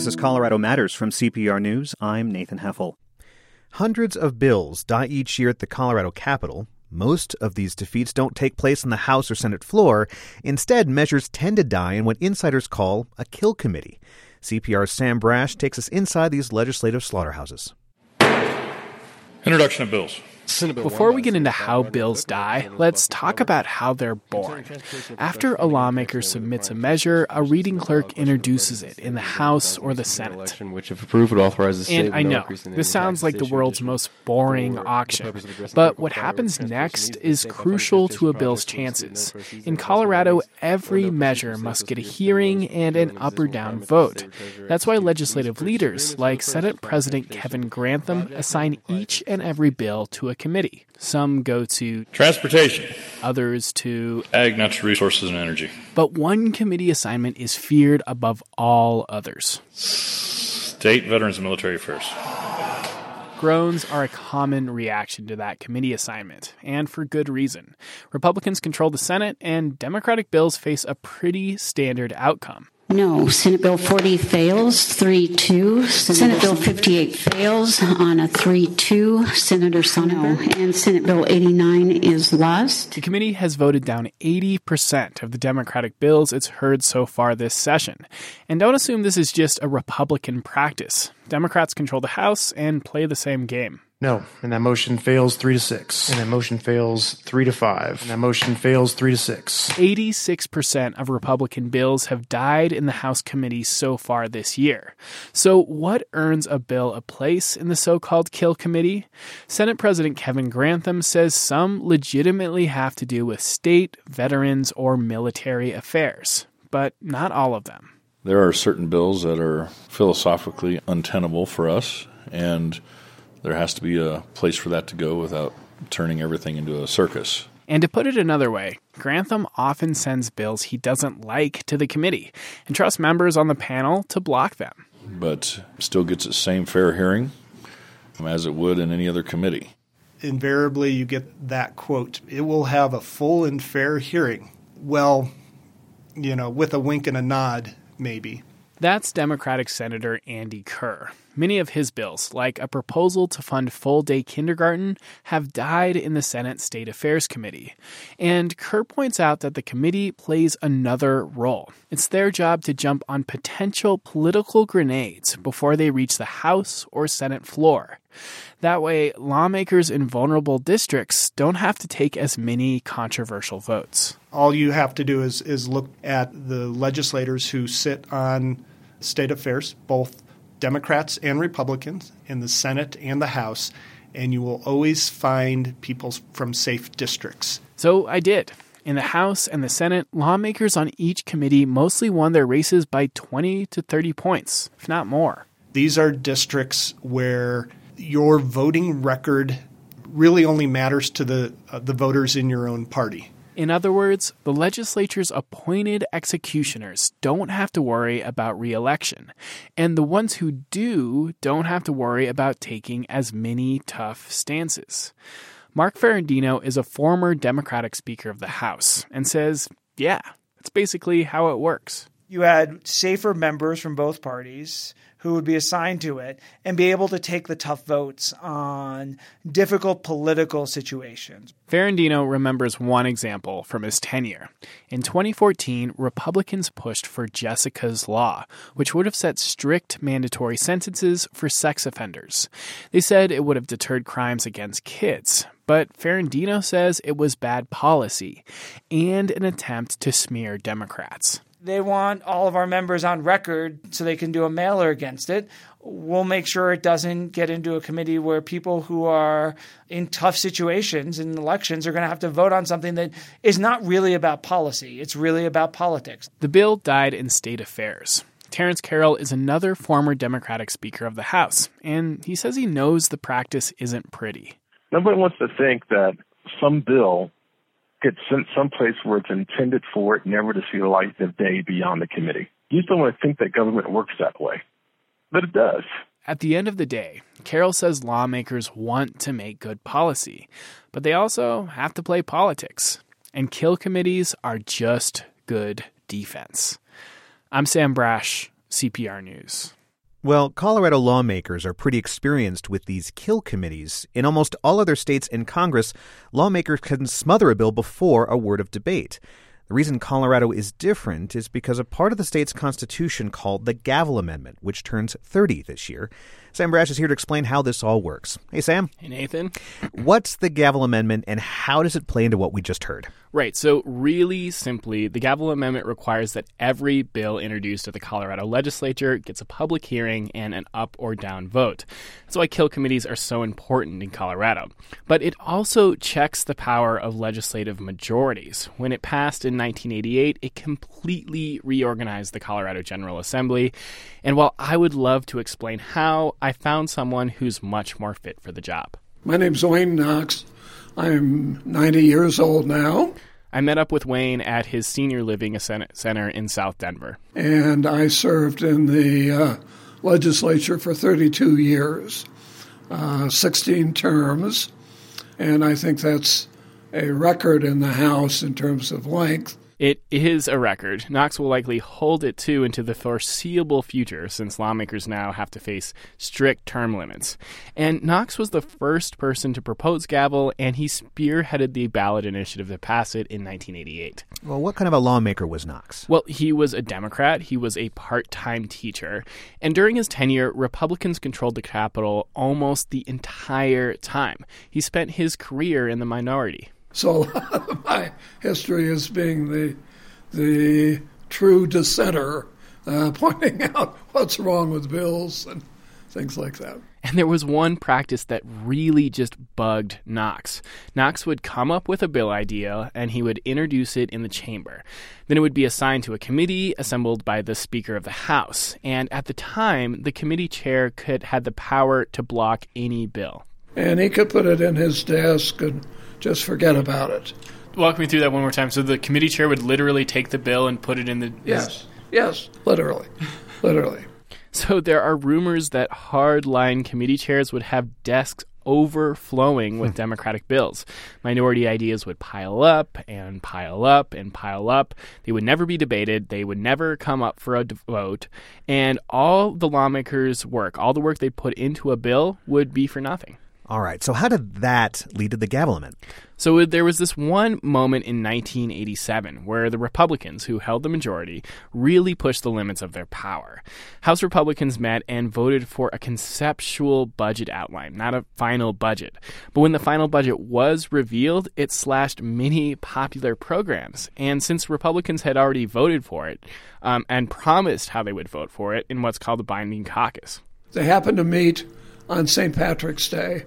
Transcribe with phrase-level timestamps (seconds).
[0.00, 1.94] This is Colorado Matters from CPR News.
[2.00, 2.94] I'm Nathan Heffel.
[3.72, 6.66] Hundreds of bills die each year at the Colorado Capitol.
[6.90, 10.08] Most of these defeats don't take place on the House or Senate floor.
[10.42, 14.00] Instead, measures tend to die in what insiders call a kill committee.
[14.40, 17.74] CPR's Sam Brasch takes us inside these legislative slaughterhouses.
[19.44, 20.18] Introduction of bills.
[20.58, 24.64] Before we get into how bills die, let's talk about how they're born.
[25.18, 29.94] After a lawmaker submits a measure, a reading clerk introduces it in the House or
[29.94, 30.56] the Senate.
[30.60, 34.10] Which, if approved, would authorize the And I know, this sounds like the world's most
[34.24, 35.32] boring auction,
[35.74, 39.34] but what happens next is crucial to a bill's chances.
[39.64, 44.26] In Colorado, every measure must get a hearing and an up or down vote.
[44.68, 50.28] That's why legislative leaders like Senate President Kevin Grantham assign each and every bill to
[50.28, 50.86] a committee.
[50.98, 55.70] Some go to Transportation, others to, Ag, Natural Resources, and Energy.
[55.94, 59.60] but one committee assignment is feared above all others.
[59.70, 62.04] State, Veterans, and Military Affairs.
[63.38, 67.74] Groans are a common reaction to that committee assignment, and for good reason.
[68.12, 72.68] Republicans control the Senate, and Democratic bills face a pretty standard outcome.
[72.90, 73.28] No.
[73.28, 75.86] Senate Bill 40 fails, 3 2.
[75.86, 79.26] Senate Bill 58 fails on a 3 2.
[79.26, 80.56] Senator Sonnenberg.
[80.56, 82.94] And Senate Bill 89 is lost.
[82.94, 87.54] The committee has voted down 80% of the Democratic bills it's heard so far this
[87.54, 88.06] session.
[88.48, 91.12] And don't assume this is just a Republican practice.
[91.28, 93.80] Democrats control the House and play the same game.
[94.02, 96.08] No, and that motion fails three to six.
[96.08, 98.00] And that motion fails three to five.
[98.00, 99.68] And that motion fails three to six.
[99.72, 104.94] 86% of Republican bills have died in the House committee so far this year.
[105.34, 109.06] So, what earns a bill a place in the so called kill committee?
[109.46, 115.72] Senate President Kevin Grantham says some legitimately have to do with state, veterans, or military
[115.72, 117.90] affairs, but not all of them.
[118.24, 122.80] There are certain bills that are philosophically untenable for us, and
[123.42, 125.54] there has to be a place for that to go without
[125.90, 127.46] turning everything into a circus.
[127.68, 131.86] And to put it another way, Grantham often sends bills he doesn't like to the
[131.86, 132.32] committee
[132.66, 134.86] and trusts members on the panel to block them.
[135.06, 137.30] But still gets the same fair hearing
[138.22, 139.74] as it would in any other committee.
[140.20, 145.30] invariably you get that quote it will have a full and fair hearing well
[146.14, 148.42] you know with a wink and a nod maybe
[148.78, 151.12] That's Democratic Senator Andy Kerr.
[151.36, 156.14] Many of his bills, like a proposal to fund full day kindergarten, have died in
[156.14, 157.74] the Senate State Affairs Committee.
[158.18, 161.70] And Kerr points out that the committee plays another role.
[161.90, 167.06] It's their job to jump on potential political grenades before they reach the House or
[167.06, 168.00] Senate floor.
[168.60, 174.16] That way, lawmakers in vulnerable districts don't have to take as many controversial votes.
[174.32, 178.64] all you have to do is is look at the legislators who sit on
[179.00, 180.22] state affairs both
[180.60, 183.72] democrats and republicans in the senate and the house
[184.14, 188.52] and you will always find people from safe districts So I did.
[188.84, 193.08] In the House and the Senate, lawmakers on each committee mostly won their races by
[193.14, 195.46] 20 to 30 points, if not more.
[195.72, 199.58] these are districts where your voting record
[200.08, 203.30] really only matters to the uh, the voters in your own party.
[203.56, 209.32] In other words, the legislature's appointed executioners don't have to worry about re election,
[209.76, 215.12] and the ones who do don't have to worry about taking as many tough stances.
[215.74, 220.20] Mark Ferrandino is a former Democratic Speaker of the House and says, yeah,
[220.56, 222.09] that's basically how it works.
[222.30, 226.92] You had safer members from both parties who would be assigned to it and be
[226.92, 229.18] able to take the tough votes on
[229.50, 231.52] difficult political situations.
[231.68, 234.48] Ferrandino remembers one example from his tenure.
[234.88, 241.48] In 2014, Republicans pushed for Jessica's Law, which would have set strict mandatory sentences for
[241.48, 242.48] sex offenders.
[242.92, 247.70] They said it would have deterred crimes against kids, but Ferrandino says it was bad
[247.70, 248.44] policy
[248.88, 251.40] and an attempt to smear Democrats.
[251.62, 255.28] They want all of our members on record so they can do a mailer against
[255.28, 255.48] it.
[255.82, 259.54] We'll make sure it doesn't get into a committee where people who are
[259.88, 263.12] in tough situations in elections are going to have to vote on something that
[263.42, 265.00] is not really about policy.
[265.00, 266.30] It's really about politics.
[266.40, 268.24] The bill died in state affairs.
[268.50, 273.08] Terrence Carroll is another former Democratic Speaker of the House, and he says he knows
[273.08, 274.58] the practice isn't pretty.
[274.92, 276.16] Nobody wants to think that
[276.60, 277.30] some bill
[278.02, 281.62] gets sent someplace where it's intended for it never to see the light of day
[281.66, 282.48] beyond the committee.
[282.70, 284.62] You just don't want to think that government works that way.
[285.32, 285.84] But it does.
[286.26, 290.48] At the end of the day, Carroll says lawmakers want to make good policy,
[290.92, 293.00] but they also have to play politics.
[293.32, 296.78] And kill committees are just good defense.
[297.52, 299.74] I'm Sam Brasch, CPR News.
[300.22, 304.06] Well, Colorado lawmakers are pretty experienced with these kill committees.
[304.12, 305.94] In almost all other states in Congress,
[306.30, 309.18] lawmakers can smother a bill before a word of debate.
[309.68, 313.72] The reason Colorado is different is because a part of the state's constitution called the
[313.72, 316.10] Gavel Amendment, which turns 30 this year.
[316.52, 318.38] Sam Brasch is here to explain how this all works.
[318.50, 318.90] Hey, Sam.
[318.98, 319.52] Hey, Nathan.
[319.92, 323.08] What's the Gavel Amendment and how does it play into what we just heard?
[323.32, 323.54] Right.
[323.54, 329.18] So, really simply, the Gavel Amendment requires that every bill introduced at the Colorado legislature
[329.18, 331.84] gets a public hearing and an up or down vote.
[332.26, 334.70] That's why kill committees are so important in Colorado.
[335.06, 338.68] But it also checks the power of legislative majorities.
[338.78, 343.72] When it passed in 1988, it completely reorganized the Colorado General Assembly.
[344.24, 348.40] And while I would love to explain how, I found someone who's much more fit
[348.40, 348.96] for the job.
[349.24, 350.44] My name's Wayne Knox.
[350.96, 353.12] I'm 90 years old now.
[353.52, 357.18] I met up with Wayne at his senior living center in South Denver.
[357.34, 359.56] And I served in the uh,
[360.02, 362.24] legislature for 32 years,
[362.90, 364.70] uh, 16 terms.
[365.38, 366.48] And I think that's
[366.92, 369.56] a record in the House in terms of length.
[369.80, 371.06] It is a record.
[371.08, 375.58] Knox will likely hold it to into the foreseeable future since lawmakers now have to
[375.58, 377.38] face strict term limits.
[377.74, 382.68] And Knox was the first person to propose gavel, and he spearheaded the ballot initiative
[382.68, 384.24] to pass it in 1988.
[384.44, 386.06] Well, what kind of a lawmaker was Knox?
[386.10, 389.24] Well, he was a Democrat, he was a part time teacher,
[389.62, 394.44] and during his tenure, Republicans controlled the Capitol almost the entire time.
[394.70, 396.68] He spent his career in the minority.
[396.92, 397.24] So
[397.84, 399.76] my history is being the
[400.32, 402.46] the true dissenter,
[402.86, 405.62] uh, pointing out what's wrong with bills and
[406.08, 406.78] things like that.
[407.02, 410.60] And there was one practice that really just bugged Knox.
[410.94, 414.28] Knox would come up with a bill idea and he would introduce it in the
[414.28, 414.84] chamber.
[415.26, 418.76] Then it would be assigned to a committee assembled by the Speaker of the House.
[418.84, 423.44] And at the time, the committee chair could had the power to block any bill.
[423.74, 425.86] And he could put it in his desk and
[426.20, 427.32] just forget about it.
[427.76, 428.70] Walk me through that one more time.
[428.70, 431.32] So the committee chair would literally take the bill and put it in the.
[431.44, 433.08] Yes, yes, literally,
[433.62, 434.04] literally.
[434.52, 439.96] So there are rumors that hardline committee chairs would have desks overflowing with hmm.
[439.96, 440.84] Democratic bills.
[441.22, 444.94] Minority ideas would pile up and pile up and pile up.
[445.24, 446.28] They would never be debated.
[446.28, 448.28] They would never come up for a vote.
[448.68, 452.86] And all the lawmakers' work, all the work they put into a bill, would be
[452.86, 453.38] for nothing.
[453.70, 454.02] All right.
[454.02, 456.04] So how did that lead to the gavel amendment?
[456.36, 461.44] So there was this one moment in 1987 where the Republicans, who held the majority,
[461.72, 463.62] really pushed the limits of their power.
[464.00, 469.14] House Republicans met and voted for a conceptual budget outline, not a final budget.
[469.52, 474.10] But when the final budget was revealed, it slashed many popular programs.
[474.16, 476.44] And since Republicans had already voted for it
[476.82, 480.42] um, and promised how they would vote for it in what's called the binding caucus,
[480.72, 481.64] they happened to meet
[482.10, 482.54] on St.
[482.54, 483.44] Patrick's Day.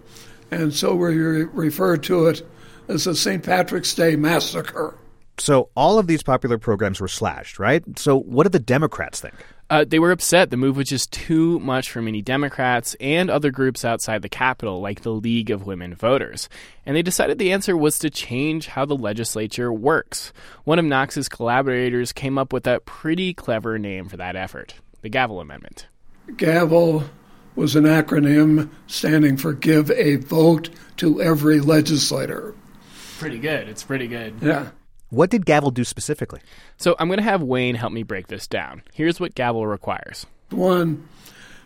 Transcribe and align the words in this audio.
And 0.50 0.74
so 0.74 0.96
we 0.96 1.16
refer 1.16 1.98
to 1.98 2.28
it 2.28 2.42
as 2.88 3.04
the 3.04 3.16
St. 3.16 3.44
Patrick's 3.44 3.94
Day 3.94 4.16
Massacre. 4.16 4.98
So 5.38 5.70
all 5.76 6.00
of 6.00 6.08
these 6.08 6.24
popular 6.24 6.58
programs 6.58 7.02
were 7.02 7.08
slashed, 7.08 7.60
right? 7.60 7.84
So 7.98 8.18
what 8.18 8.44
did 8.44 8.52
the 8.52 8.60
Democrats 8.60 9.20
think? 9.20 9.34
Uh, 9.70 9.84
they 9.88 9.98
were 9.98 10.12
upset. 10.12 10.52
The 10.52 10.58
move 10.58 10.78
was 10.78 10.88
just 10.88 11.12
too 11.12 11.60
much 11.60 11.90
for 11.90 12.02
many 12.02 12.22
Democrats 12.22 12.96
and 13.00 13.32
other 13.32 13.50
groups 13.50 13.84
outside 13.84 14.22
the 14.22 14.30
Capitol, 14.30 14.80
like 14.80 15.02
the 15.02 15.12
League 15.12 15.50
of 15.50 15.66
Women 15.66 15.96
Voters. 15.96 16.50
And 16.86 16.96
they 16.96 17.02
decided 17.02 17.40
the 17.40 17.52
answer 17.52 17.76
was 17.76 17.98
to 18.00 18.12
change 18.12 18.68
how 18.68 18.86
the 18.86 18.96
legislature 18.96 19.74
works. 19.74 20.32
One 20.66 20.78
of 20.78 20.86
Knox's 20.86 21.28
collaborators 21.28 22.14
came 22.14 22.38
up 22.38 22.54
with 22.54 22.68
a 22.68 22.82
pretty 22.82 23.34
clever 23.34 23.80
name 23.80 24.08
for 24.08 24.18
that 24.18 24.36
effort 24.36 24.76
the 25.02 25.10
Gavel 25.10 25.42
Amendment. 25.42 25.88
Gavel 26.38 27.04
was 27.56 27.76
an 27.76 27.84
acronym 27.84 28.70
standing 28.88 29.38
for 29.38 29.54
Give 29.54 29.92
a 29.92 30.18
Vote 30.18 30.70
to 30.98 31.22
Every 31.22 31.60
Legislator. 31.60 32.56
Pretty 33.20 33.40
good. 33.40 33.70
It's 33.70 33.84
pretty 33.84 34.08
good. 34.08 34.36
Yeah. 34.42 34.70
What 35.10 35.30
did 35.30 35.46
Gavel 35.46 35.72
do 35.72 35.84
specifically? 35.84 36.42
So 36.78 36.96
I'm 36.98 37.08
going 37.08 37.20
to 37.20 37.24
have 37.24 37.44
Wayne 37.44 37.76
help 37.76 37.94
me 37.94 38.04
break 38.04 38.28
this 38.28 38.48
down. 38.48 38.82
Here's 38.94 39.20
what 39.20 39.36
Gavel 39.36 39.68
requires 39.68 40.26
one, 40.54 41.08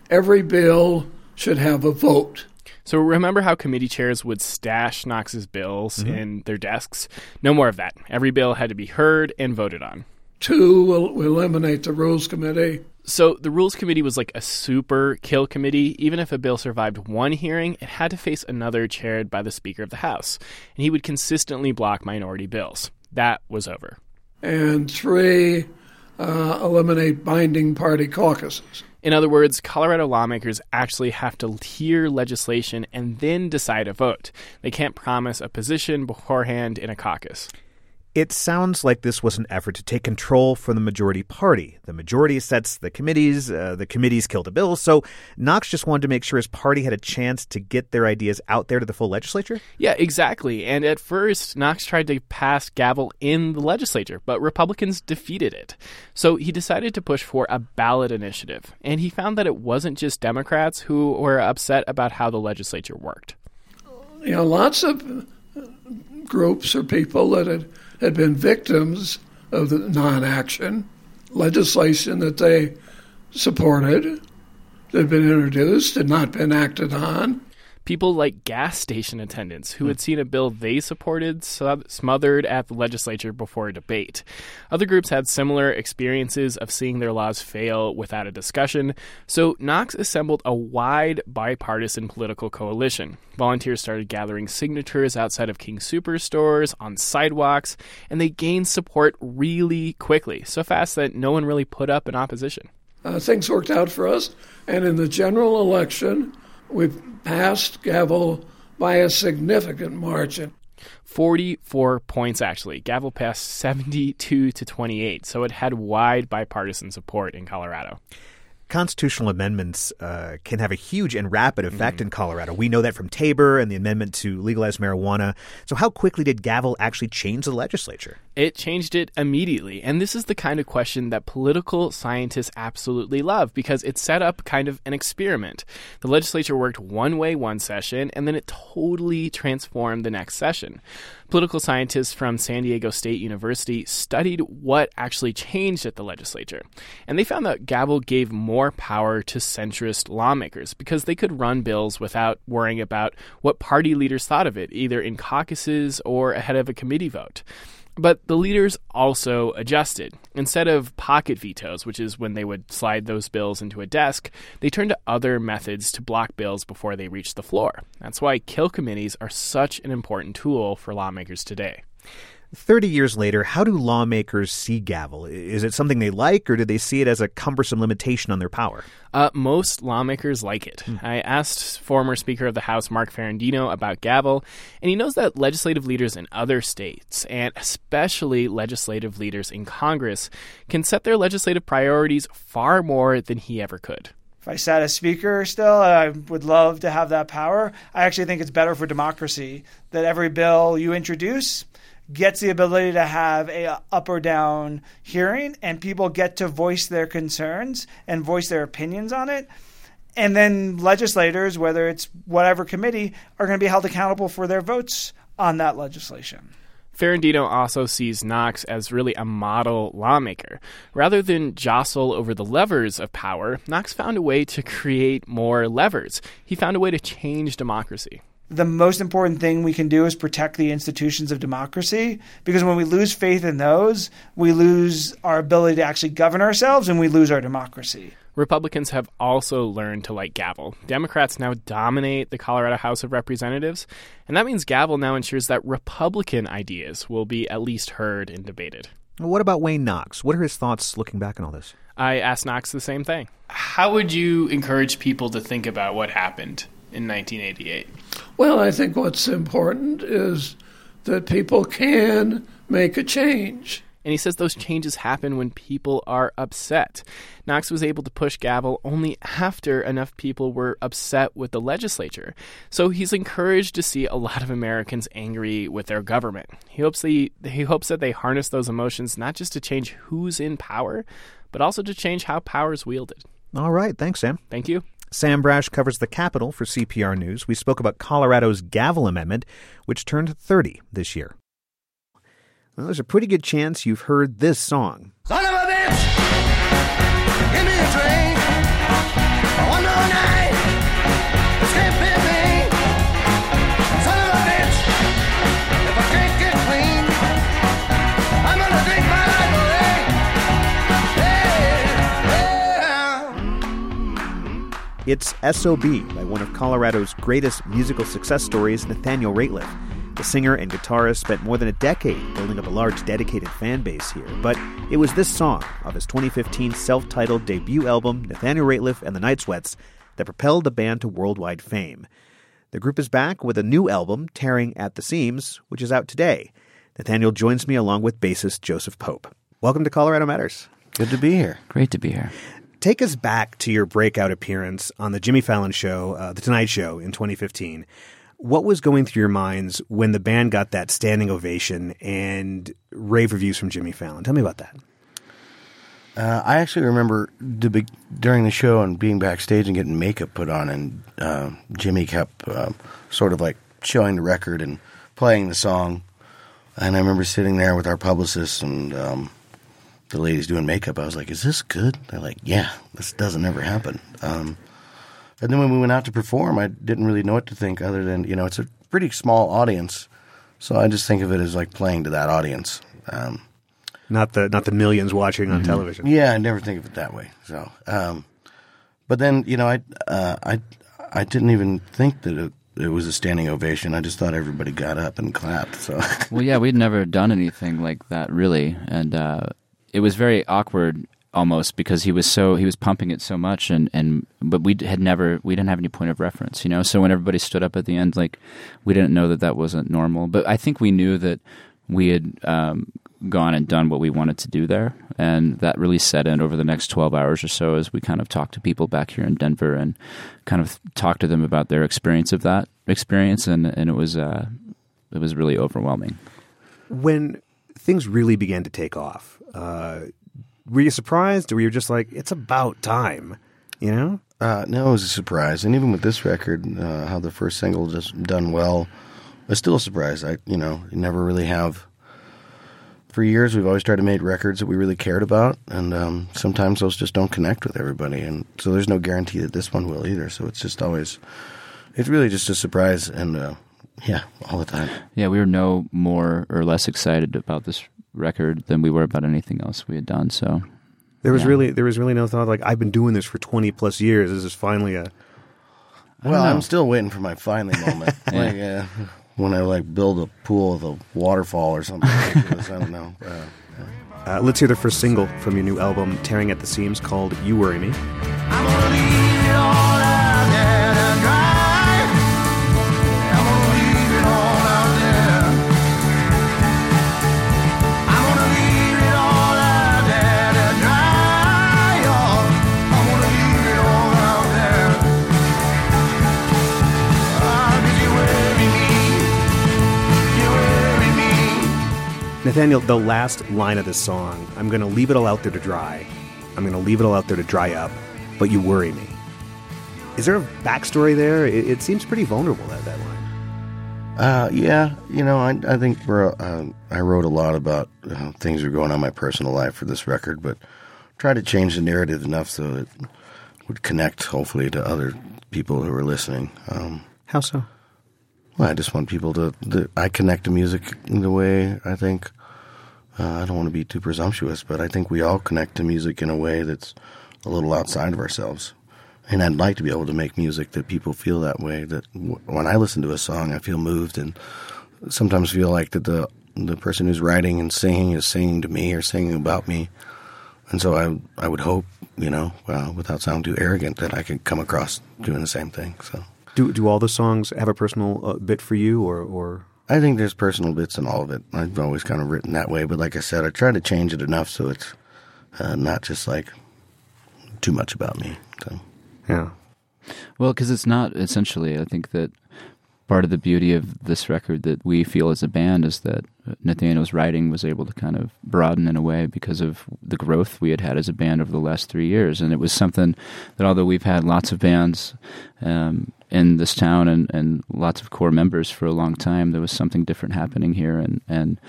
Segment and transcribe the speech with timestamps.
[0.09, 2.45] every bill should have a vote.
[2.83, 6.13] So remember how committee chairs would stash Knox's bills mm-hmm.
[6.13, 7.07] in their desks?
[7.43, 7.93] No more of that.
[8.09, 10.05] Every bill had to be heard and voted on.
[10.39, 12.83] Two, we'll eliminate the Rules Committee.
[13.03, 15.95] So the Rules Committee was like a super kill committee.
[16.03, 19.51] Even if a bill survived one hearing, it had to face another chaired by the
[19.51, 20.37] Speaker of the House,
[20.75, 22.91] and he would consistently block minority bills.
[23.13, 23.97] That was over.
[24.43, 25.65] And three,
[26.19, 28.83] uh, eliminate binding party caucuses.
[29.01, 34.31] In other words, Colorado lawmakers actually have to hear legislation and then decide a vote.
[34.61, 37.47] They can't promise a position beforehand in a caucus.
[38.17, 41.77] It sounds like this was an effort to take control from the majority party.
[41.85, 44.81] The majority sets the committees, uh, the committees kill the bills.
[44.81, 45.03] So
[45.37, 48.41] Knox just wanted to make sure his party had a chance to get their ideas
[48.47, 49.61] out there to the full legislature?
[49.77, 50.65] Yeah, exactly.
[50.65, 55.77] And at first, Knox tried to pass gavel in the legislature, but Republicans defeated it.
[56.15, 58.73] So he decided to push for a ballot initiative.
[58.81, 62.95] And he found that it wasn't just Democrats who were upset about how the legislature
[62.95, 63.35] worked.
[64.23, 65.27] You know, lots of
[66.25, 67.69] groups or people that had
[67.99, 69.19] had been victims
[69.51, 70.87] of the non action
[71.31, 72.73] legislation that they
[73.31, 74.21] supported
[74.91, 77.41] that had been introduced had not been acted on.
[77.87, 82.73] People like gas station attendants who had seen a bill they supported smothered at the
[82.73, 84.25] legislature before a debate.
[84.69, 88.93] Other groups had similar experiences of seeing their laws fail without a discussion,
[89.25, 93.17] so Knox assembled a wide bipartisan political coalition.
[93.37, 97.77] Volunteers started gathering signatures outside of King Soopers stores, on sidewalks,
[98.09, 102.15] and they gained support really quickly, so fast that no one really put up an
[102.15, 102.67] opposition.
[103.05, 104.35] Uh, things worked out for us,
[104.67, 106.33] and in the general election,
[106.69, 106.89] we
[107.23, 108.43] passed gavel
[108.79, 110.53] by a significant margin.
[111.03, 112.79] 44 points actually.
[112.79, 117.99] Gavel passed 72 to 28, so it had wide bipartisan support in Colorado
[118.69, 122.53] constitutional amendments uh, can have a huge and rapid effect mm in Colorado.
[122.53, 125.35] We know that from Tabor and the amendment to legalize marijuana.
[125.65, 128.17] So, how quickly did Gavel actually change the legislature?
[128.35, 129.81] It changed it immediately.
[129.81, 134.21] And this is the kind of question that political scientists absolutely love because it set
[134.21, 135.65] up kind of an experiment.
[136.01, 140.81] The legislature worked one way one session, and then it totally transformed the next session.
[141.29, 146.61] Political scientists from San Diego State University studied what actually changed at the legislature.
[147.05, 151.63] And they found that Gavel gave more power to centrist lawmakers because they could run
[151.63, 156.55] bills without worrying about what party leaders thought of it, either in caucuses or ahead
[156.55, 157.43] of a committee vote.
[157.97, 160.13] But the leaders also adjusted.
[160.35, 164.29] Instead of pocket vetoes, which is when they would slide those bills into a desk,
[164.59, 167.81] they turned to other methods to block bills before they reached the floor.
[167.99, 171.83] That's why kill committees are such an important tool for lawmakers today.
[172.55, 175.25] 30 years later, how do lawmakers see gavel?
[175.25, 178.39] Is it something they like, or do they see it as a cumbersome limitation on
[178.39, 178.83] their power?
[179.13, 180.81] Uh, most lawmakers like it.
[180.81, 180.97] Hmm.
[181.01, 184.45] I asked former Speaker of the House Mark Ferrandino about gavel,
[184.81, 190.29] and he knows that legislative leaders in other states, and especially legislative leaders in Congress,
[190.69, 194.11] can set their legislative priorities far more than he ever could.
[194.41, 197.73] If I sat as speaker still, I would love to have that power.
[197.93, 201.65] I actually think it's better for democracy that every bill you introduce
[202.11, 206.87] gets the ability to have a up or down hearing and people get to voice
[206.87, 209.47] their concerns and voice their opinions on it
[210.15, 214.61] and then legislators whether it's whatever committee are going to be held accountable for their
[214.61, 216.49] votes on that legislation
[216.97, 220.59] Ferrandino also sees Knox as really a model lawmaker.
[220.95, 225.69] Rather than jostle over the levers of power, Knox found a way to create more
[225.69, 226.23] levers.
[226.43, 230.15] He found a way to change democracy the most important thing we can do is
[230.15, 235.39] protect the institutions of democracy because when we lose faith in those, we lose our
[235.39, 238.13] ability to actually govern ourselves and we lose our democracy.
[238.35, 240.75] Republicans have also learned to like gavel.
[240.85, 243.87] Democrats now dominate the Colorado House of Representatives,
[244.27, 248.45] and that means gavel now ensures that Republican ideas will be at least heard and
[248.45, 248.89] debated.
[249.17, 250.23] What about Wayne Knox?
[250.23, 251.73] What are his thoughts looking back on all this?
[251.97, 253.27] I asked Knox the same thing.
[253.49, 257.87] How would you encourage people to think about what happened in 1988?
[258.37, 260.55] Well, I think what's important is
[261.03, 263.83] that people can make a change.
[264.07, 267.03] And he says those changes happen when people are upset.
[267.45, 272.33] Knox was able to push gavel only after enough people were upset with the legislature.
[272.69, 276.49] So he's encouraged to see a lot of Americans angry with their government.
[276.69, 280.39] He hopes they, he hopes that they harness those emotions not just to change who's
[280.39, 281.03] in power,
[281.51, 283.25] but also to change how power is wielded.
[283.55, 283.97] All right.
[283.97, 284.39] Thanks, Sam.
[284.49, 284.83] Thank you.
[285.11, 287.47] Sam Brasch covers the Capitol for CPR News.
[287.47, 289.45] We spoke about Colorado's Gavel Amendment,
[289.85, 291.35] which turned 30 this year.
[292.75, 295.13] Well, there's a pretty good chance you've heard this song.
[295.25, 296.36] Son of a bitch!
[315.07, 315.83] It's SOB
[316.13, 319.65] by one of Colorado's greatest musical success stories, Nathaniel Rateliff.
[320.17, 323.83] The singer and guitarist spent more than a decade building up a large dedicated fan
[323.83, 324.57] base here, but
[324.91, 329.21] it was this song of his 2015 self titled debut album, Nathaniel Rateliff and the
[329.21, 329.77] Night Sweats,
[330.17, 332.05] that propelled the band to worldwide fame.
[332.71, 336.09] The group is back with a new album, Tearing at the Seams, which is out
[336.09, 336.51] today.
[336.97, 339.33] Nathaniel joins me along with bassist Joseph Pope.
[339.61, 340.67] Welcome to Colorado Matters.
[340.95, 341.59] Good to be here.
[341.69, 342.29] Great to be here.
[342.87, 346.69] Take us back to your breakout appearance on the Jimmy Fallon Show, uh, The Tonight
[346.69, 347.85] Show in 2015.
[348.37, 353.33] What was going through your minds when the band got that standing ovation and rave
[353.33, 354.23] reviews from Jimmy Fallon?
[354.23, 354.77] Tell me about that.
[356.15, 357.85] Uh, I actually remember the
[358.17, 362.47] during the show and being backstage and getting makeup put on, and uh, Jimmy kept
[362.47, 362.69] uh,
[363.09, 364.79] sort of like showing the record and
[365.17, 366.03] playing the song.
[366.77, 369.29] And I remember sitting there with our publicist and um,
[370.09, 373.45] the ladies doing makeup, I was like, "Is this good?" They're like, "Yeah, this doesn't
[373.45, 374.57] ever happen." Um,
[375.41, 377.81] And then when we went out to perform, I didn't really know what to think
[377.81, 380.09] other than, you know, it's a pretty small audience.
[380.59, 382.81] So I just think of it as like playing to that audience.
[383.11, 383.41] Um,
[384.09, 385.69] not the not the millions watching on mm-hmm.
[385.69, 386.07] television.
[386.07, 387.29] Yeah, I never think of it that way.
[387.45, 388.25] So, um,
[389.07, 390.61] but then you know, I uh, I
[391.13, 393.93] I didn't even think that it, it was a standing ovation.
[393.93, 395.75] I just thought everybody got up and clapped.
[395.75, 399.41] So, well, yeah, we'd never done anything like that really, and uh,
[399.93, 403.69] it was very awkward almost because he was so he was pumping it so much
[403.69, 406.81] and and but we had never we didn't have any point of reference you know?
[406.81, 408.39] So when everybody stood up at the end like
[408.85, 411.39] we didn't know that that wasn't normal but i think we knew that
[411.89, 412.91] we had um,
[413.29, 414.95] gone and done what we wanted to do there.
[415.17, 418.21] And that really set in over the next 12 hours or so as we kind
[418.21, 419.97] of talked to people back here in denver and
[420.45, 423.47] kind of talked to them about their experience of that experience.
[423.47, 424.47] And and it was uh,
[425.11, 426.17] it was really overwhelming.
[426.89, 427.41] When
[427.77, 430.01] things really began to take off uh,
[430.69, 433.37] were you surprised, or were you just like, it's about time?
[433.79, 434.19] You know?
[434.39, 437.57] Uh, no, it was a surprise, and even with this record, uh, how the first
[437.57, 438.87] single just done well,
[439.49, 440.23] it's still a surprise.
[440.23, 441.85] I, you know, never really have.
[443.07, 446.27] For years, we've always tried to make records that we really cared about, and um,
[446.33, 449.89] sometimes those just don't connect with everybody, and so there's no guarantee that this one
[449.89, 450.29] will either.
[450.29, 451.17] So it's just always,
[451.95, 453.55] it's really just a surprise, and uh,
[454.05, 454.89] yeah, all the time.
[455.15, 457.83] Yeah, we were no more or less excited about this
[458.17, 460.29] record than we were about anything else we had done.
[460.29, 460.61] So
[461.21, 461.47] there was yeah.
[461.49, 464.31] really there was really no thought like I've been doing this for twenty plus years.
[464.31, 465.11] This is finally a.
[466.23, 468.15] Well, I'm still waiting for my finally moment.
[468.31, 468.39] yeah.
[468.39, 472.09] Like uh, when I like build a pool with a waterfall or something.
[472.09, 473.15] Like I don't know.
[473.25, 473.45] Uh,
[474.25, 477.37] uh, let's hear the first single from your new album, "Tearing at the Seams," called
[477.45, 479.26] "You Worry Me."
[502.57, 505.51] Nathaniel, the last line of this song, I'm going to leave it all out there
[505.51, 506.03] to dry.
[506.55, 507.91] I'm going to leave it all out there to dry up,
[508.39, 509.07] but you worry me.
[510.17, 511.45] Is there a backstory there?
[511.45, 514.17] It, it seems pretty vulnerable, that, that line.
[514.17, 518.63] Uh, yeah, you know, I, I think uh, I wrote a lot about uh, things
[518.63, 520.57] that are going on in my personal life for this record, but
[521.19, 522.87] try to change the narrative enough so it
[523.67, 525.13] would connect, hopefully, to other
[525.51, 526.49] people who are listening.
[526.69, 527.63] Um, How so?
[528.57, 529.87] Well, I just want people to, to.
[529.95, 532.31] I connect to music in the way I think
[533.19, 535.83] uh, I don't want to be too presumptuous, but I think we all connect to
[535.83, 536.93] music in a way that's
[537.45, 538.73] a little outside of ourselves.
[539.29, 541.83] And I'd like to be able to make music that people feel that way.
[541.83, 544.37] That w- when I listen to a song, I feel moved, and
[545.09, 548.93] sometimes feel like that the the person who's writing and singing is singing to me
[548.93, 549.89] or singing about me.
[550.69, 551.85] And so I I would hope,
[552.17, 555.71] you know, well, without sounding too arrogant, that I could come across doing the same
[555.71, 555.95] thing.
[556.01, 556.23] So.
[556.55, 559.99] Do do all the songs have a personal uh, bit for you, or or I
[559.99, 561.41] think there's personal bits in all of it.
[561.53, 564.13] I've always kind of written that way, but like I said, I try to change
[564.13, 564.93] it enough so it's
[565.59, 566.51] uh, not just like
[567.61, 568.37] too much about me.
[568.63, 568.79] So.
[569.29, 569.49] Yeah.
[570.37, 571.77] Well, because it's not essentially.
[571.77, 572.31] I think that
[573.07, 576.25] part of the beauty of this record that we feel as a band is that
[576.63, 580.59] Nathaniel's writing was able to kind of broaden in a way because of the growth
[580.59, 582.41] we had had as a band over the last three years.
[582.41, 583.15] And it was something
[583.55, 585.13] that, although we've had lots of bands
[585.61, 589.61] um, in this town and, and lots of core members for a long time, there
[589.61, 590.99] was something different happening here.
[590.99, 591.59] And, and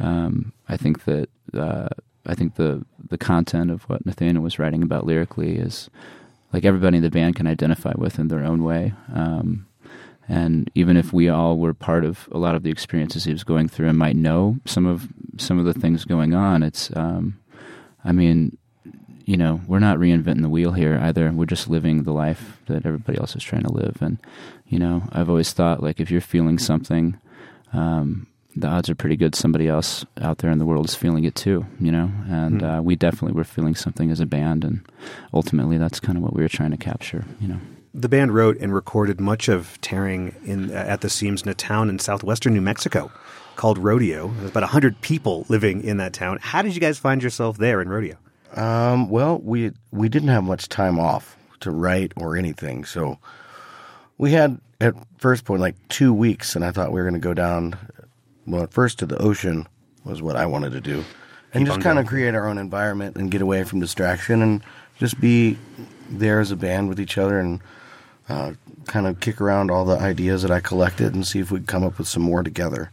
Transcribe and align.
um, 0.00 0.52
I 0.68 0.76
think 0.76 1.04
that 1.04 1.28
uh, 1.54 1.88
I 2.26 2.34
think 2.34 2.56
the 2.56 2.84
the 3.08 3.18
content 3.18 3.70
of 3.70 3.84
what 3.84 4.04
Nathaniel 4.04 4.42
was 4.42 4.58
writing 4.58 4.82
about 4.82 5.06
lyrically 5.06 5.56
is 5.56 5.88
like 6.52 6.64
everybody 6.64 6.98
in 6.98 7.02
the 7.02 7.10
band 7.10 7.36
can 7.36 7.46
identify 7.46 7.92
with 7.96 8.18
in 8.18 8.28
their 8.28 8.44
own 8.44 8.62
way. 8.62 8.92
Um, 9.12 9.66
and 10.28 10.70
even 10.74 10.98
if 10.98 11.12
we 11.12 11.30
all 11.30 11.56
were 11.56 11.72
part 11.72 12.04
of 12.04 12.28
a 12.30 12.38
lot 12.38 12.54
of 12.54 12.62
the 12.62 12.70
experiences 12.70 13.24
he 13.24 13.32
was 13.32 13.44
going 13.44 13.68
through 13.68 13.88
and 13.88 13.96
might 13.96 14.16
know 14.16 14.58
some 14.66 14.84
of 14.84 15.08
some 15.38 15.58
of 15.58 15.64
the 15.64 15.72
things 15.72 16.04
going 16.04 16.34
on, 16.34 16.62
it's 16.62 16.94
um, 16.94 17.38
I 18.04 18.12
mean, 18.12 18.58
you 19.28 19.36
know, 19.36 19.60
we're 19.66 19.78
not 19.78 19.98
reinventing 19.98 20.40
the 20.40 20.48
wheel 20.48 20.72
here 20.72 20.98
either. 21.02 21.30
We're 21.30 21.44
just 21.44 21.68
living 21.68 22.04
the 22.04 22.14
life 22.14 22.56
that 22.64 22.86
everybody 22.86 23.18
else 23.18 23.36
is 23.36 23.44
trying 23.44 23.64
to 23.64 23.70
live. 23.70 23.98
And 24.00 24.16
you 24.66 24.78
know, 24.78 25.02
I've 25.12 25.28
always 25.28 25.52
thought 25.52 25.82
like 25.82 26.00
if 26.00 26.10
you're 26.10 26.22
feeling 26.22 26.58
something, 26.58 27.20
um, 27.74 28.26
the 28.56 28.68
odds 28.68 28.88
are 28.88 28.94
pretty 28.94 29.16
good 29.16 29.34
somebody 29.34 29.68
else 29.68 30.06
out 30.18 30.38
there 30.38 30.50
in 30.50 30.58
the 30.58 30.64
world 30.64 30.86
is 30.86 30.94
feeling 30.94 31.24
it 31.24 31.34
too. 31.34 31.66
You 31.78 31.92
know, 31.92 32.10
and 32.26 32.62
mm. 32.62 32.78
uh, 32.78 32.82
we 32.82 32.96
definitely 32.96 33.36
were 33.36 33.44
feeling 33.44 33.74
something 33.74 34.10
as 34.10 34.18
a 34.18 34.24
band, 34.24 34.64
and 34.64 34.80
ultimately 35.34 35.76
that's 35.76 36.00
kind 36.00 36.16
of 36.16 36.24
what 36.24 36.32
we 36.32 36.40
were 36.40 36.48
trying 36.48 36.70
to 36.70 36.78
capture. 36.78 37.26
You 37.38 37.48
know 37.48 37.60
the 37.92 38.08
band 38.08 38.32
wrote 38.32 38.56
and 38.58 38.72
recorded 38.72 39.20
much 39.20 39.48
of 39.48 39.78
Tearing 39.82 40.34
in, 40.46 40.70
uh, 40.70 40.74
at 40.74 41.02
the 41.02 41.10
Seams 41.10 41.42
in 41.42 41.50
a 41.50 41.54
town 41.54 41.90
in 41.90 41.98
southwestern 41.98 42.54
New 42.54 42.62
Mexico 42.62 43.10
called 43.56 43.76
Rodeo. 43.76 44.28
There's 44.38 44.50
about 44.50 44.62
100 44.62 45.02
people 45.02 45.44
living 45.50 45.82
in 45.82 45.98
that 45.98 46.14
town. 46.14 46.38
How 46.40 46.62
did 46.62 46.74
you 46.74 46.80
guys 46.80 46.98
find 46.98 47.22
yourself 47.22 47.58
there 47.58 47.82
in 47.82 47.88
Rodeo? 47.88 48.16
Um, 48.54 49.10
well, 49.10 49.38
we 49.38 49.72
we 49.90 50.08
didn't 50.08 50.28
have 50.28 50.44
much 50.44 50.68
time 50.68 50.98
off 50.98 51.36
to 51.60 51.70
write 51.70 52.12
or 52.16 52.36
anything, 52.36 52.84
so 52.84 53.18
we 54.16 54.32
had 54.32 54.60
at 54.80 54.94
first 55.18 55.44
point 55.44 55.60
like 55.60 55.76
two 55.88 56.12
weeks, 56.12 56.56
and 56.56 56.64
I 56.64 56.70
thought 56.70 56.92
we 56.92 57.00
were 57.00 57.08
going 57.08 57.20
to 57.20 57.26
go 57.26 57.34
down. 57.34 57.76
Well, 58.46 58.62
at 58.62 58.72
first 58.72 58.98
to 59.00 59.06
the 59.06 59.18
ocean 59.18 59.66
was 60.04 60.22
what 60.22 60.36
I 60.36 60.46
wanted 60.46 60.72
to 60.72 60.80
do, 60.80 61.04
and 61.52 61.64
Keep 61.64 61.74
just 61.74 61.80
kind 61.80 61.98
of 61.98 62.06
create 62.06 62.34
our 62.34 62.48
own 62.48 62.58
environment 62.58 63.16
and 63.16 63.30
get 63.30 63.42
away 63.42 63.64
from 63.64 63.80
distraction 63.80 64.42
and 64.42 64.62
just 64.98 65.20
be 65.20 65.58
there 66.10 66.40
as 66.40 66.50
a 66.50 66.56
band 66.56 66.88
with 66.88 66.98
each 66.98 67.18
other 67.18 67.38
and 67.38 67.60
uh, 68.28 68.52
kind 68.86 69.06
of 69.06 69.20
kick 69.20 69.40
around 69.40 69.70
all 69.70 69.84
the 69.84 69.98
ideas 69.98 70.42
that 70.42 70.50
I 70.50 70.60
collected 70.60 71.14
and 71.14 71.26
see 71.26 71.38
if 71.38 71.50
we 71.50 71.58
could 71.58 71.68
come 71.68 71.84
up 71.84 71.98
with 71.98 72.08
some 72.08 72.22
more 72.22 72.42
together. 72.42 72.90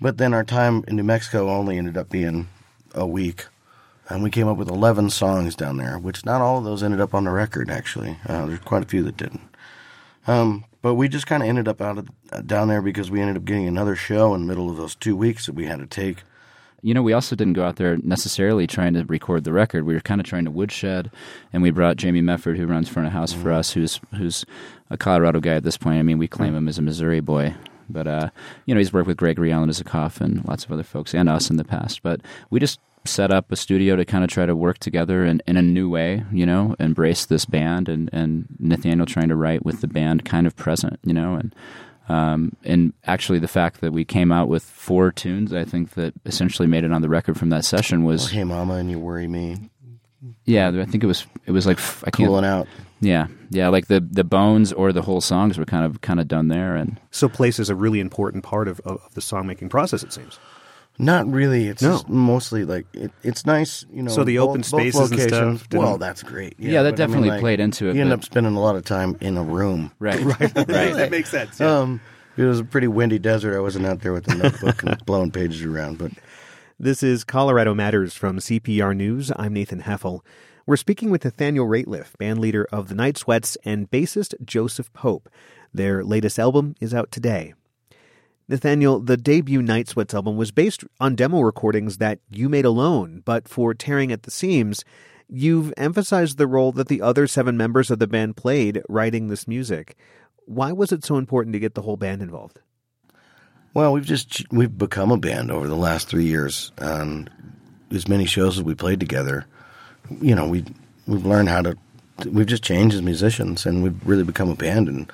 But 0.00 0.18
then 0.18 0.32
our 0.32 0.44
time 0.44 0.84
in 0.86 0.96
New 0.96 1.02
Mexico 1.02 1.48
only 1.50 1.76
ended 1.76 1.96
up 1.96 2.08
being 2.08 2.48
a 2.94 3.06
week. 3.06 3.46
And 4.08 4.22
we 4.22 4.30
came 4.30 4.48
up 4.48 4.56
with 4.56 4.70
11 4.70 5.10
songs 5.10 5.54
down 5.54 5.76
there, 5.76 5.98
which 5.98 6.24
not 6.24 6.40
all 6.40 6.58
of 6.58 6.64
those 6.64 6.82
ended 6.82 7.00
up 7.00 7.14
on 7.14 7.24
the 7.24 7.30
record, 7.30 7.70
actually. 7.70 8.16
Uh, 8.26 8.46
there's 8.46 8.60
quite 8.60 8.82
a 8.82 8.88
few 8.88 9.02
that 9.02 9.16
didn't. 9.16 9.42
Um, 10.26 10.64
but 10.82 10.94
we 10.94 11.08
just 11.08 11.26
kind 11.26 11.42
of 11.42 11.48
ended 11.48 11.68
up 11.68 11.80
out 11.80 11.98
of, 11.98 12.08
uh, 12.32 12.40
down 12.40 12.68
there 12.68 12.82
because 12.82 13.10
we 13.10 13.20
ended 13.20 13.36
up 13.36 13.44
getting 13.44 13.66
another 13.66 13.96
show 13.96 14.34
in 14.34 14.42
the 14.42 14.46
middle 14.46 14.70
of 14.70 14.76
those 14.76 14.94
two 14.94 15.16
weeks 15.16 15.46
that 15.46 15.54
we 15.54 15.66
had 15.66 15.78
to 15.80 15.86
take. 15.86 16.22
You 16.80 16.94
know, 16.94 17.02
we 17.02 17.12
also 17.12 17.34
didn't 17.34 17.54
go 17.54 17.64
out 17.64 17.76
there 17.76 17.96
necessarily 17.98 18.66
trying 18.66 18.94
to 18.94 19.04
record 19.04 19.44
the 19.44 19.52
record. 19.52 19.84
We 19.84 19.94
were 19.94 20.00
kind 20.00 20.20
of 20.20 20.26
trying 20.26 20.44
to 20.44 20.50
woodshed, 20.50 21.10
and 21.52 21.60
we 21.60 21.70
brought 21.70 21.96
Jamie 21.96 22.22
Mefford, 22.22 22.56
who 22.56 22.66
runs 22.66 22.88
Front 22.88 23.08
of 23.08 23.12
House 23.12 23.32
for 23.32 23.50
us, 23.50 23.72
who's 23.72 23.98
who's 24.14 24.44
a 24.88 24.96
Colorado 24.96 25.40
guy 25.40 25.54
at 25.54 25.64
this 25.64 25.76
point. 25.76 25.98
I 25.98 26.02
mean, 26.02 26.18
we 26.18 26.28
claim 26.28 26.54
him 26.54 26.68
as 26.68 26.78
a 26.78 26.82
Missouri 26.82 27.18
boy, 27.18 27.56
but 27.88 28.06
uh, 28.06 28.30
you 28.64 28.74
know, 28.74 28.78
he's 28.78 28.92
worked 28.92 29.08
with 29.08 29.16
Gregory 29.16 29.50
Allen 29.50 29.70
Alan 29.70 29.74
Isakov 29.74 30.20
and 30.20 30.46
lots 30.46 30.64
of 30.64 30.70
other 30.70 30.84
folks 30.84 31.16
and 31.16 31.28
us 31.28 31.50
in 31.50 31.56
the 31.56 31.64
past. 31.64 32.04
But 32.04 32.20
we 32.48 32.60
just 32.60 32.78
set 33.08 33.30
up 33.30 33.50
a 33.50 33.56
studio 33.56 33.96
to 33.96 34.04
kind 34.04 34.24
of 34.24 34.30
try 34.30 34.46
to 34.46 34.54
work 34.54 34.78
together 34.78 35.24
in, 35.24 35.42
in 35.46 35.56
a 35.56 35.62
new 35.62 35.88
way, 35.88 36.24
you 36.32 36.46
know, 36.46 36.76
embrace 36.78 37.26
this 37.26 37.44
band 37.44 37.88
and, 37.88 38.10
and 38.12 38.46
Nathaniel 38.58 39.06
trying 39.06 39.28
to 39.28 39.36
write 39.36 39.64
with 39.64 39.80
the 39.80 39.88
band 39.88 40.24
kind 40.24 40.46
of 40.46 40.56
present, 40.56 40.98
you 41.02 41.12
know, 41.12 41.34
and 41.34 41.54
um, 42.08 42.56
and 42.64 42.94
actually 43.04 43.38
the 43.38 43.48
fact 43.48 43.82
that 43.82 43.92
we 43.92 44.04
came 44.04 44.32
out 44.32 44.48
with 44.48 44.62
four 44.62 45.12
tunes, 45.12 45.52
I 45.52 45.64
think 45.64 45.90
that 45.90 46.14
essentially 46.24 46.66
made 46.66 46.84
it 46.84 46.92
on 46.92 47.02
the 47.02 47.08
record 47.08 47.38
from 47.38 47.50
that 47.50 47.66
session 47.66 48.02
was 48.02 48.22
well, 48.22 48.30
"Hey 48.30 48.44
Mama" 48.44 48.74
and 48.74 48.90
"You 48.90 48.98
Worry 48.98 49.28
Me." 49.28 49.70
Yeah, 50.44 50.68
I 50.68 50.86
think 50.86 51.04
it 51.04 51.06
was 51.06 51.26
it 51.46 51.52
was 51.52 51.66
like 51.66 51.78
I 51.78 52.10
can't, 52.10 52.28
cooling 52.28 52.44
out. 52.46 52.66
Yeah, 53.00 53.26
yeah, 53.50 53.68
like 53.68 53.88
the 53.88 54.00
the 54.00 54.24
bones 54.24 54.72
or 54.72 54.92
the 54.92 55.02
whole 55.02 55.20
songs 55.20 55.58
were 55.58 55.66
kind 55.66 55.84
of 55.84 56.00
kind 56.00 56.18
of 56.18 56.28
done 56.28 56.48
there, 56.48 56.76
and 56.76 56.98
so 57.10 57.28
place 57.28 57.58
is 57.58 57.68
a 57.68 57.74
really 57.74 58.00
important 58.00 58.42
part 58.42 58.68
of, 58.68 58.80
of 58.80 59.02
the 59.14 59.20
song 59.20 59.46
making 59.46 59.68
process. 59.68 60.02
It 60.02 60.12
seems. 60.12 60.38
Not 60.98 61.30
really. 61.30 61.68
It's 61.68 61.82
no. 61.82 62.02
mostly 62.08 62.64
like 62.64 62.86
it, 62.92 63.12
it's 63.22 63.46
nice, 63.46 63.86
you 63.92 64.02
know. 64.02 64.10
So 64.10 64.24
the 64.24 64.38
both, 64.38 64.48
open 64.48 64.62
spaces 64.64 65.12
and 65.12 65.20
stuff. 65.20 65.66
Well, 65.72 65.96
that's 65.96 66.24
great. 66.24 66.56
Yeah, 66.58 66.72
yeah 66.72 66.82
that 66.82 66.96
definitely 66.96 67.18
I 67.18 67.22
mean, 67.22 67.30
like, 67.30 67.40
played 67.40 67.60
into 67.60 67.86
it. 67.86 67.94
You 67.94 68.00
but... 68.00 68.00
end 68.00 68.12
up 68.12 68.24
spending 68.24 68.56
a 68.56 68.60
lot 68.60 68.74
of 68.74 68.84
time 68.84 69.16
in 69.20 69.36
a 69.36 69.42
room. 69.42 69.92
Right, 70.00 70.20
right, 70.24 70.40
right. 70.40 70.66
that 70.66 71.10
makes 71.10 71.30
sense. 71.30 71.60
Yeah. 71.60 71.78
Um, 71.78 72.00
it 72.36 72.42
was 72.42 72.58
a 72.58 72.64
pretty 72.64 72.88
windy 72.88 73.18
desert. 73.18 73.56
I 73.56 73.60
wasn't 73.60 73.86
out 73.86 74.00
there 74.00 74.12
with 74.12 74.28
a 74.28 74.34
notebook 74.34 74.82
and 74.82 74.98
blowing 75.06 75.30
pages 75.30 75.62
around. 75.62 75.98
But 75.98 76.12
this 76.80 77.02
is 77.02 77.22
Colorado 77.22 77.74
Matters 77.74 78.14
from 78.14 78.38
CPR 78.38 78.96
News. 78.96 79.30
I'm 79.36 79.52
Nathan 79.52 79.82
Heffel. 79.82 80.20
We're 80.66 80.76
speaking 80.76 81.10
with 81.10 81.24
Nathaniel 81.24 81.66
Rateliff, 81.66 82.16
band 82.18 82.40
leader 82.40 82.66
of 82.70 82.88
the 82.88 82.94
Night 82.94 83.16
Sweats, 83.16 83.56
and 83.64 83.90
bassist 83.90 84.34
Joseph 84.44 84.92
Pope. 84.92 85.28
Their 85.72 86.04
latest 86.04 86.38
album 86.38 86.74
is 86.80 86.92
out 86.92 87.10
today. 87.10 87.54
Nathaniel, 88.48 88.98
the 88.98 89.18
debut 89.18 89.60
Night 89.60 89.88
Sweats 89.88 90.14
album 90.14 90.36
was 90.36 90.50
based 90.50 90.82
on 91.00 91.14
demo 91.14 91.40
recordings 91.40 91.98
that 91.98 92.20
you 92.30 92.48
made 92.48 92.64
alone, 92.64 93.22
but 93.26 93.46
for 93.46 93.74
Tearing 93.74 94.10
at 94.10 94.22
the 94.22 94.30
Seams, 94.30 94.84
you've 95.28 95.72
emphasized 95.76 96.38
the 96.38 96.46
role 96.46 96.72
that 96.72 96.88
the 96.88 97.02
other 97.02 97.26
seven 97.26 97.58
members 97.58 97.90
of 97.90 97.98
the 97.98 98.06
band 98.06 98.36
played 98.38 98.82
writing 98.88 99.28
this 99.28 99.46
music. 99.46 99.96
Why 100.46 100.72
was 100.72 100.92
it 100.92 101.04
so 101.04 101.18
important 101.18 101.52
to 101.52 101.58
get 101.58 101.74
the 101.74 101.82
whole 101.82 101.98
band 101.98 102.22
involved? 102.22 102.60
Well, 103.74 103.92
we've 103.92 104.06
just 104.06 104.50
we've 104.50 104.76
become 104.76 105.12
a 105.12 105.18
band 105.18 105.50
over 105.50 105.68
the 105.68 105.76
last 105.76 106.08
three 106.08 106.24
years, 106.24 106.72
and 106.78 107.30
as 107.90 108.08
many 108.08 108.24
shows 108.24 108.56
as 108.56 108.64
we 108.64 108.74
played 108.74 108.98
together, 108.98 109.44
you 110.22 110.34
know, 110.34 110.48
we 110.48 110.64
we've 111.06 111.26
learned 111.26 111.50
how 111.50 111.62
to. 111.62 111.76
We've 112.26 112.46
just 112.46 112.64
changed 112.64 112.96
as 112.96 113.02
musicians, 113.02 113.66
and 113.66 113.82
we've 113.82 114.06
really 114.06 114.24
become 114.24 114.48
a 114.48 114.56
band, 114.56 114.88
and 114.88 115.12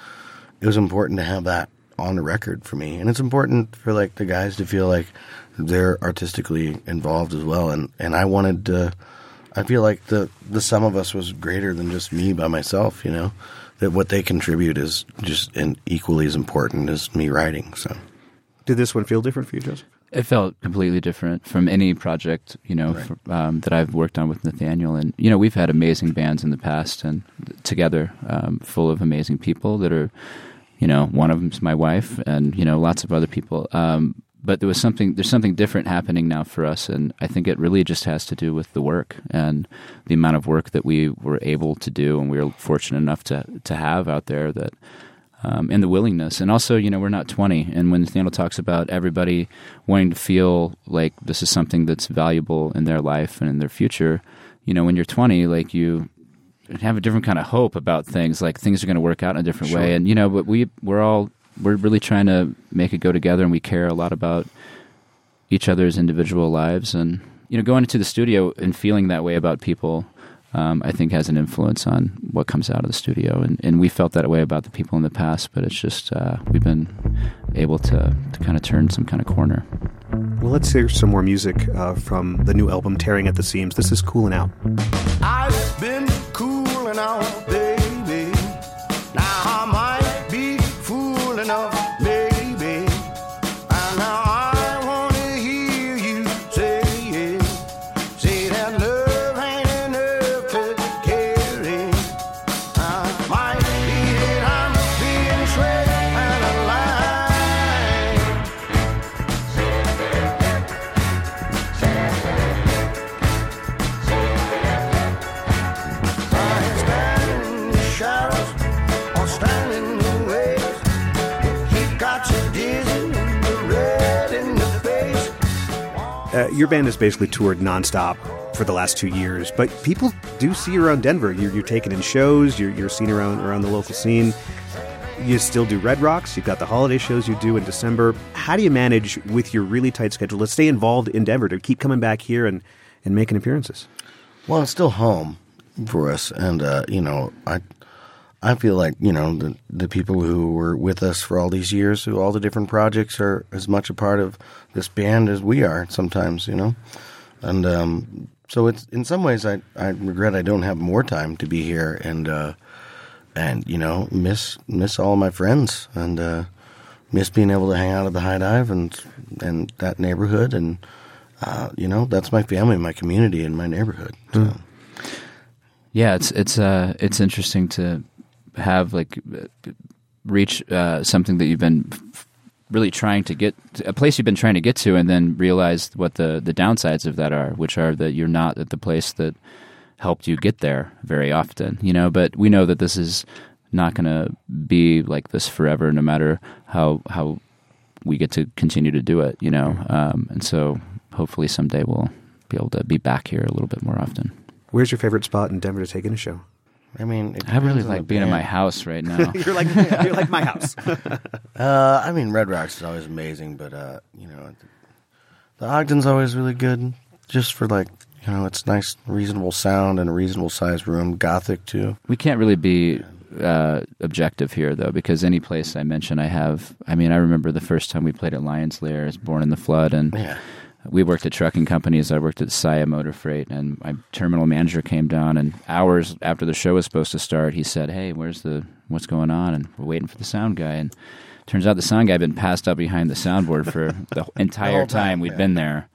it 0.60 0.66
was 0.66 0.76
important 0.76 1.18
to 1.18 1.24
have 1.24 1.44
that 1.44 1.68
on 2.04 2.16
the 2.16 2.22
record 2.22 2.64
for 2.64 2.76
me, 2.76 2.96
and 3.00 3.08
it's 3.10 3.20
important 3.20 3.74
for 3.76 3.92
like 3.92 4.14
the 4.16 4.24
guys 4.24 4.56
to 4.56 4.66
feel 4.66 4.88
like 4.88 5.06
they're 5.58 6.02
artistically 6.02 6.80
involved 6.86 7.32
as 7.34 7.44
well. 7.44 7.70
And 7.70 7.90
and 7.98 8.14
I 8.14 8.24
wanted 8.24 8.66
to. 8.66 8.92
I 9.56 9.62
feel 9.62 9.82
like 9.82 10.04
the 10.06 10.28
the 10.50 10.60
sum 10.60 10.82
of 10.84 10.96
us 10.96 11.14
was 11.14 11.32
greater 11.32 11.72
than 11.74 11.90
just 11.90 12.12
me 12.12 12.32
by 12.32 12.48
myself. 12.48 13.04
You 13.04 13.12
know, 13.12 13.32
that 13.78 13.90
what 13.92 14.08
they 14.08 14.22
contribute 14.22 14.78
is 14.78 15.04
just 15.22 15.56
and 15.56 15.78
equally 15.86 16.26
as 16.26 16.34
important 16.36 16.90
as 16.90 17.14
me 17.14 17.28
writing. 17.28 17.72
So, 17.74 17.96
did 18.66 18.76
this 18.76 18.94
one 18.94 19.04
feel 19.04 19.22
different 19.22 19.48
for 19.48 19.56
you, 19.56 19.62
Joseph? 19.62 19.86
It 20.10 20.22
felt 20.22 20.54
completely 20.60 21.00
different 21.00 21.44
from 21.44 21.68
any 21.68 21.92
project, 21.92 22.56
you 22.66 22.76
know, 22.76 22.92
Right. 22.92 23.04
for, 23.04 23.32
um, 23.32 23.60
that 23.62 23.72
I've 23.72 23.94
worked 23.94 24.16
on 24.16 24.28
with 24.28 24.44
Nathaniel. 24.44 24.94
And 24.94 25.12
you 25.18 25.28
know, 25.28 25.38
we've 25.38 25.54
had 25.54 25.70
amazing 25.70 26.12
bands 26.12 26.44
in 26.44 26.50
the 26.50 26.56
past, 26.56 27.02
and 27.02 27.22
together, 27.64 28.12
um, 28.28 28.60
full 28.60 28.90
of 28.92 29.00
amazing 29.02 29.38
people 29.38 29.76
that 29.78 29.92
are, 29.92 30.10
you 30.84 30.88
know, 30.88 31.06
one 31.06 31.30
of 31.30 31.40
them's 31.40 31.62
my 31.62 31.74
wife, 31.74 32.18
and 32.26 32.54
you 32.54 32.62
know, 32.62 32.78
lots 32.78 33.04
of 33.04 33.10
other 33.10 33.26
people. 33.26 33.66
Um, 33.72 34.22
but 34.44 34.60
there 34.60 34.66
was 34.66 34.78
something, 34.78 35.14
there's 35.14 35.30
something 35.30 35.54
different 35.54 35.88
happening 35.88 36.28
now 36.28 36.44
for 36.44 36.66
us, 36.66 36.90
and 36.90 37.14
I 37.22 37.26
think 37.26 37.48
it 37.48 37.58
really 37.58 37.84
just 37.84 38.04
has 38.04 38.26
to 38.26 38.34
do 38.34 38.52
with 38.52 38.70
the 38.74 38.82
work 38.82 39.16
and 39.30 39.66
the 40.08 40.12
amount 40.12 40.36
of 40.36 40.46
work 40.46 40.72
that 40.72 40.84
we 40.84 41.08
were 41.08 41.38
able 41.40 41.74
to 41.76 41.90
do, 41.90 42.20
and 42.20 42.30
we 42.30 42.38
were 42.38 42.50
fortunate 42.50 42.98
enough 42.98 43.24
to 43.24 43.46
to 43.64 43.74
have 43.76 44.08
out 44.08 44.26
there 44.26 44.52
that 44.52 44.74
um, 45.42 45.70
and 45.70 45.82
the 45.82 45.88
willingness. 45.88 46.42
And 46.42 46.50
also, 46.50 46.76
you 46.76 46.90
know, 46.90 47.00
we're 47.00 47.08
not 47.08 47.28
20. 47.28 47.72
And 47.72 47.90
when 47.90 48.02
Nathaniel 48.02 48.30
talks 48.30 48.58
about 48.58 48.90
everybody 48.90 49.48
wanting 49.86 50.10
to 50.10 50.16
feel 50.16 50.74
like 50.86 51.14
this 51.22 51.42
is 51.42 51.48
something 51.48 51.86
that's 51.86 52.08
valuable 52.08 52.72
in 52.72 52.84
their 52.84 53.00
life 53.00 53.40
and 53.40 53.48
in 53.48 53.58
their 53.58 53.70
future, 53.70 54.20
you 54.66 54.74
know, 54.74 54.84
when 54.84 54.96
you're 54.96 55.06
20, 55.06 55.46
like 55.46 55.72
you 55.72 56.10
have 56.80 56.96
a 56.96 57.00
different 57.00 57.24
kind 57.24 57.38
of 57.38 57.46
hope 57.46 57.76
about 57.76 58.06
things, 58.06 58.40
like 58.40 58.58
things 58.58 58.82
are 58.82 58.86
going 58.86 58.96
to 58.96 59.00
work 59.00 59.22
out 59.22 59.36
in 59.36 59.40
a 59.40 59.42
different 59.42 59.70
Sure. 59.70 59.80
way. 59.80 59.94
And, 59.94 60.08
you 60.08 60.14
know, 60.14 60.28
but 60.28 60.46
we, 60.46 60.68
we're 60.82 61.02
all, 61.02 61.30
we're 61.62 61.76
really 61.76 62.00
trying 62.00 62.26
to 62.26 62.54
make 62.72 62.92
it 62.92 62.98
go 62.98 63.12
together 63.12 63.42
and 63.42 63.52
we 63.52 63.60
care 63.60 63.86
a 63.86 63.94
lot 63.94 64.12
about 64.12 64.46
each 65.50 65.68
other's 65.68 65.98
individual 65.98 66.50
lives. 66.50 66.94
And, 66.94 67.20
you 67.48 67.56
know, 67.58 67.62
going 67.62 67.84
into 67.84 67.98
the 67.98 68.04
studio 68.04 68.52
and 68.58 68.74
feeling 68.74 69.08
that 69.08 69.22
way 69.22 69.34
about 69.34 69.60
people 69.60 70.06
um, 70.54 70.82
I 70.84 70.92
think 70.92 71.10
has 71.10 71.28
an 71.28 71.36
influence 71.36 71.84
on 71.86 72.16
what 72.30 72.46
comes 72.46 72.70
out 72.70 72.78
of 72.78 72.86
the 72.86 72.92
studio. 72.92 73.40
And, 73.40 73.60
and 73.64 73.80
we 73.80 73.88
felt 73.88 74.12
that 74.12 74.30
way 74.30 74.40
about 74.40 74.62
the 74.62 74.70
people 74.70 74.96
in 74.96 75.02
the 75.02 75.10
past, 75.10 75.52
but 75.52 75.64
it's 75.64 75.74
just 75.74 76.12
uh, 76.12 76.36
we've 76.48 76.62
been 76.62 76.88
able 77.56 77.78
to, 77.80 78.16
to 78.32 78.40
kind 78.40 78.56
of 78.56 78.62
turn 78.62 78.88
some 78.88 79.04
kind 79.04 79.20
of 79.20 79.26
corner. 79.26 79.66
Well, 80.40 80.52
let's 80.52 80.70
hear 80.70 80.88
some 80.88 81.10
more 81.10 81.22
music 81.22 81.68
uh, 81.74 81.94
from 81.94 82.44
the 82.44 82.54
new 82.54 82.70
album, 82.70 82.96
Tearing 82.96 83.26
at 83.26 83.34
the 83.34 83.42
Seams. 83.42 83.74
This 83.74 83.90
is 83.90 84.00
Coolin' 84.00 84.32
Out. 84.32 84.50
I've 85.20 85.80
been 85.80 86.06
cooling 86.06 86.12
out, 86.12 86.13
now. 87.04 87.43
Your 126.54 126.68
band 126.68 126.86
has 126.86 126.96
basically 126.96 127.26
toured 127.26 127.58
nonstop 127.58 128.16
for 128.54 128.62
the 128.62 128.72
last 128.72 128.96
two 128.96 129.08
years, 129.08 129.50
but 129.56 129.68
people 129.82 130.12
do 130.38 130.54
see 130.54 130.72
you 130.72 130.84
around 130.84 131.02
Denver. 131.02 131.32
You're, 131.32 131.52
you're 131.52 131.64
taking 131.64 131.90
in 131.90 132.00
shows. 132.00 132.58
You're, 132.58 132.70
you're 132.70 132.88
seen 132.88 133.10
around 133.10 133.40
around 133.40 133.62
the 133.62 133.70
local 133.70 133.94
scene. 133.94 134.32
You 135.22 135.38
still 135.38 135.64
do 135.64 135.78
Red 135.78 136.00
Rocks. 136.00 136.36
You've 136.36 136.46
got 136.46 136.60
the 136.60 136.66
holiday 136.66 136.98
shows 136.98 137.26
you 137.26 137.34
do 137.36 137.56
in 137.56 137.64
December. 137.64 138.14
How 138.34 138.56
do 138.56 138.62
you 138.62 138.70
manage 138.70 139.16
with 139.26 139.52
your 139.52 139.64
really 139.64 139.90
tight 139.90 140.12
schedule 140.12 140.38
to 140.40 140.46
stay 140.46 140.68
involved 140.68 141.08
in 141.08 141.24
Denver 141.24 141.48
to 141.48 141.58
keep 141.58 141.80
coming 141.80 141.98
back 141.98 142.22
here 142.22 142.46
and, 142.46 142.62
and 143.04 143.14
making 143.14 143.36
appearances? 143.36 143.88
Well, 144.46 144.62
it's 144.62 144.70
still 144.70 144.90
home 144.90 145.38
for 145.86 146.10
us, 146.10 146.30
and 146.30 146.62
uh, 146.62 146.84
you 146.88 147.00
know, 147.00 147.32
I 147.46 147.60
I 148.44 148.54
feel 148.56 148.76
like 148.76 148.94
you 149.00 149.12
know 149.12 149.34
the 149.34 149.56
the 149.70 149.88
people 149.88 150.20
who 150.20 150.52
were 150.52 150.76
with 150.76 151.02
us 151.02 151.22
for 151.22 151.38
all 151.38 151.48
these 151.48 151.72
years, 151.72 152.04
who 152.04 152.20
all 152.20 152.30
the 152.30 152.40
different 152.40 152.68
projects 152.68 153.18
are 153.18 153.46
as 153.50 153.66
much 153.68 153.88
a 153.88 153.94
part 153.94 154.20
of 154.20 154.38
this 154.74 154.86
band 154.86 155.30
as 155.30 155.42
we 155.42 155.62
are. 155.64 155.86
Sometimes, 155.88 156.46
you 156.46 156.54
know, 156.54 156.76
and 157.40 157.64
um, 157.64 158.28
so 158.48 158.66
it's 158.66 158.86
in 158.92 159.04
some 159.04 159.24
ways 159.24 159.46
I 159.46 159.62
I 159.76 159.88
regret 159.88 160.34
I 160.34 160.42
don't 160.42 160.62
have 160.62 160.76
more 160.76 161.02
time 161.02 161.38
to 161.38 161.46
be 161.46 161.62
here 161.62 161.98
and 162.04 162.28
uh, 162.28 162.52
and 163.34 163.66
you 163.66 163.78
know 163.78 164.08
miss 164.10 164.58
miss 164.68 164.98
all 164.98 165.16
my 165.16 165.30
friends 165.30 165.88
and 165.94 166.20
uh, 166.20 166.44
miss 167.12 167.30
being 167.30 167.50
able 167.50 167.70
to 167.70 167.76
hang 167.78 167.92
out 167.92 168.06
at 168.06 168.12
the 168.12 168.20
Hi-Dive 168.20 168.70
and 168.70 169.00
and 169.40 169.72
that 169.78 169.98
neighborhood 169.98 170.54
and. 170.54 170.78
Uh, 171.42 171.68
you 171.76 171.88
know, 171.88 172.06
that's 172.06 172.32
my 172.32 172.42
family, 172.42 172.78
my 172.78 172.92
community, 172.92 173.44
and 173.44 173.54
my 173.54 173.66
neighborhood. 173.66 174.14
So. 174.32 174.54
Yeah, 175.94 176.16
it's 176.16 176.32
it's 176.32 176.58
uh 176.58 176.94
it's 176.98 177.20
interesting 177.20 177.68
to 177.68 178.02
have 178.56 178.92
like 178.92 179.18
reach 180.24 180.62
uh, 180.70 181.02
something 181.04 181.38
that 181.38 181.46
you've 181.46 181.60
been 181.60 181.90
really 182.70 182.90
trying 182.90 183.22
to 183.24 183.34
get 183.34 183.54
a 183.84 183.92
place 183.92 184.18
you've 184.18 184.24
been 184.24 184.34
trying 184.34 184.54
to 184.54 184.60
get 184.60 184.76
to, 184.76 184.96
and 184.96 185.08
then 185.08 185.36
realize 185.36 185.90
what 185.94 186.14
the 186.14 186.40
the 186.42 186.54
downsides 186.54 187.06
of 187.06 187.16
that 187.16 187.32
are, 187.32 187.50
which 187.50 187.78
are 187.78 187.94
that 187.94 188.12
you're 188.12 188.28
not 188.28 188.58
at 188.58 188.70
the 188.70 188.76
place 188.76 189.12
that 189.14 189.34
helped 189.98 190.26
you 190.26 190.36
get 190.36 190.58
there 190.58 190.92
very 191.02 191.32
often. 191.32 191.78
You 191.82 191.92
know, 191.92 192.10
but 192.10 192.36
we 192.36 192.48
know 192.48 192.66
that 192.66 192.78
this 192.78 192.96
is 192.96 193.24
not 193.72 193.94
going 193.94 194.04
to 194.04 194.34
be 194.66 195.02
like 195.02 195.28
this 195.28 195.48
forever, 195.48 195.92
no 195.92 196.02
matter 196.02 196.40
how 196.66 197.02
how 197.08 197.38
we 198.04 198.18
get 198.18 198.30
to 198.32 198.50
continue 198.56 198.90
to 198.90 199.02
do 199.02 199.20
it. 199.20 199.36
You 199.40 199.50
know, 199.50 199.76
um, 199.88 200.28
and 200.30 200.42
so 200.42 200.80
hopefully 201.12 201.48
someday 201.48 201.84
we'll 201.84 202.10
be 202.48 202.56
able 202.56 202.70
to 202.70 202.84
be 202.84 202.98
back 202.98 203.28
here 203.28 203.44
a 203.46 203.52
little 203.52 203.68
bit 203.68 203.82
more 203.82 203.98
often. 204.00 204.32
Where's 204.70 204.90
your 204.90 204.98
favorite 204.98 205.24
spot 205.24 205.50
in 205.50 205.60
Denver 205.60 205.84
to 205.84 205.90
take 205.90 206.04
in 206.04 206.12
a 206.12 206.16
show? 206.16 206.40
I 206.98 207.04
mean, 207.04 207.36
I 207.48 207.58
really 207.58 207.82
like 207.82 207.98
the 208.00 208.04
being 208.04 208.22
in 208.22 208.30
my 208.30 208.42
house 208.42 208.86
right 208.86 209.04
now. 209.12 209.32
you're 209.34 209.54
like 209.54 209.66
you're 210.04 210.12
like 210.14 210.30
my 210.30 210.44
house. 210.44 210.74
Uh, 211.56 212.02
I 212.04 212.10
mean, 212.10 212.32
Red 212.32 212.48
Rocks 212.48 212.78
is 212.78 212.82
always 212.82 213.06
amazing, 213.06 213.56
but 213.56 213.72
uh, 213.72 214.00
you 214.18 214.26
know, 214.26 214.48
the, 214.48 214.66
the 215.58 215.66
Ogden's 215.72 216.04
always 216.04 216.34
really 216.34 216.52
good, 216.54 216.94
just 217.28 217.52
for 217.54 217.68
like 217.68 217.86
you 218.26 218.32
know, 218.32 218.44
it's 218.44 218.66
nice, 218.66 218.96
reasonable 219.06 219.52
sound 219.52 220.00
and 220.00 220.10
a 220.10 220.12
reasonable 220.12 220.50
sized 220.50 220.88
room. 220.88 221.16
Gothic 221.16 221.64
too. 221.64 221.96
We 222.08 222.16
can't 222.16 222.40
really 222.40 222.56
be 222.56 223.02
uh, 223.40 223.82
objective 224.00 224.52
here, 224.52 224.74
though, 224.74 224.90
because 224.90 225.22
any 225.22 225.38
place 225.38 225.76
I 225.76 225.84
mention, 225.84 226.18
I 226.18 226.26
have. 226.26 226.74
I 226.88 226.96
mean, 226.96 227.12
I 227.12 227.16
remember 227.16 227.52
the 227.52 227.60
first 227.60 227.90
time 227.92 228.02
we 228.02 228.10
played 228.12 228.34
at 228.34 228.42
Lions 228.42 228.82
Lair 228.82 229.06
as 229.06 229.16
Born 229.16 229.40
in 229.42 229.50
the 229.50 229.56
Flood, 229.56 229.94
and 229.94 230.12
Yeah. 230.12 230.38
We 230.90 231.02
worked 231.02 231.26
at 231.26 231.32
trucking 231.32 231.66
companies. 231.66 232.12
I 232.12 232.18
worked 232.18 232.42
at 232.42 232.52
Saia 232.52 232.86
Motor 232.86 233.12
Freight, 233.12 233.48
and 233.50 233.80
my 233.80 233.94
terminal 234.12 234.46
manager 234.46 234.82
came 234.82 235.08
down, 235.08 235.36
and 235.36 235.54
hours 235.68 236.16
after 236.22 236.44
the 236.44 236.54
show 236.54 236.74
was 236.74 236.84
supposed 236.84 237.12
to 237.12 237.18
start, 237.18 237.54
he 237.54 237.62
said, 237.62 237.90
"Hey, 237.90 238.12
where's 238.12 238.42
the 238.42 238.66
what's 238.88 239.06
going 239.06 239.30
on?" 239.30 239.54
And 239.54 239.68
we're 239.78 239.86
waiting 239.86 240.08
for 240.08 240.18
the 240.18 240.24
sound 240.24 240.56
guy, 240.56 240.72
and 240.74 240.94
turns 241.46 241.66
out 241.66 241.76
the 241.76 241.82
sound 241.82 242.08
guy 242.08 242.14
had 242.14 242.20
been 242.20 242.34
passed 242.34 242.68
up 242.68 242.76
behind 242.76 243.10
the 243.10 243.14
soundboard 243.14 243.70
for 243.70 243.92
the 244.14 244.26
entire 244.36 244.86
time, 244.86 244.88
time 244.88 245.20
we'd 245.20 245.32
yeah. 245.32 245.38
been 245.38 245.54
there, 245.54 245.88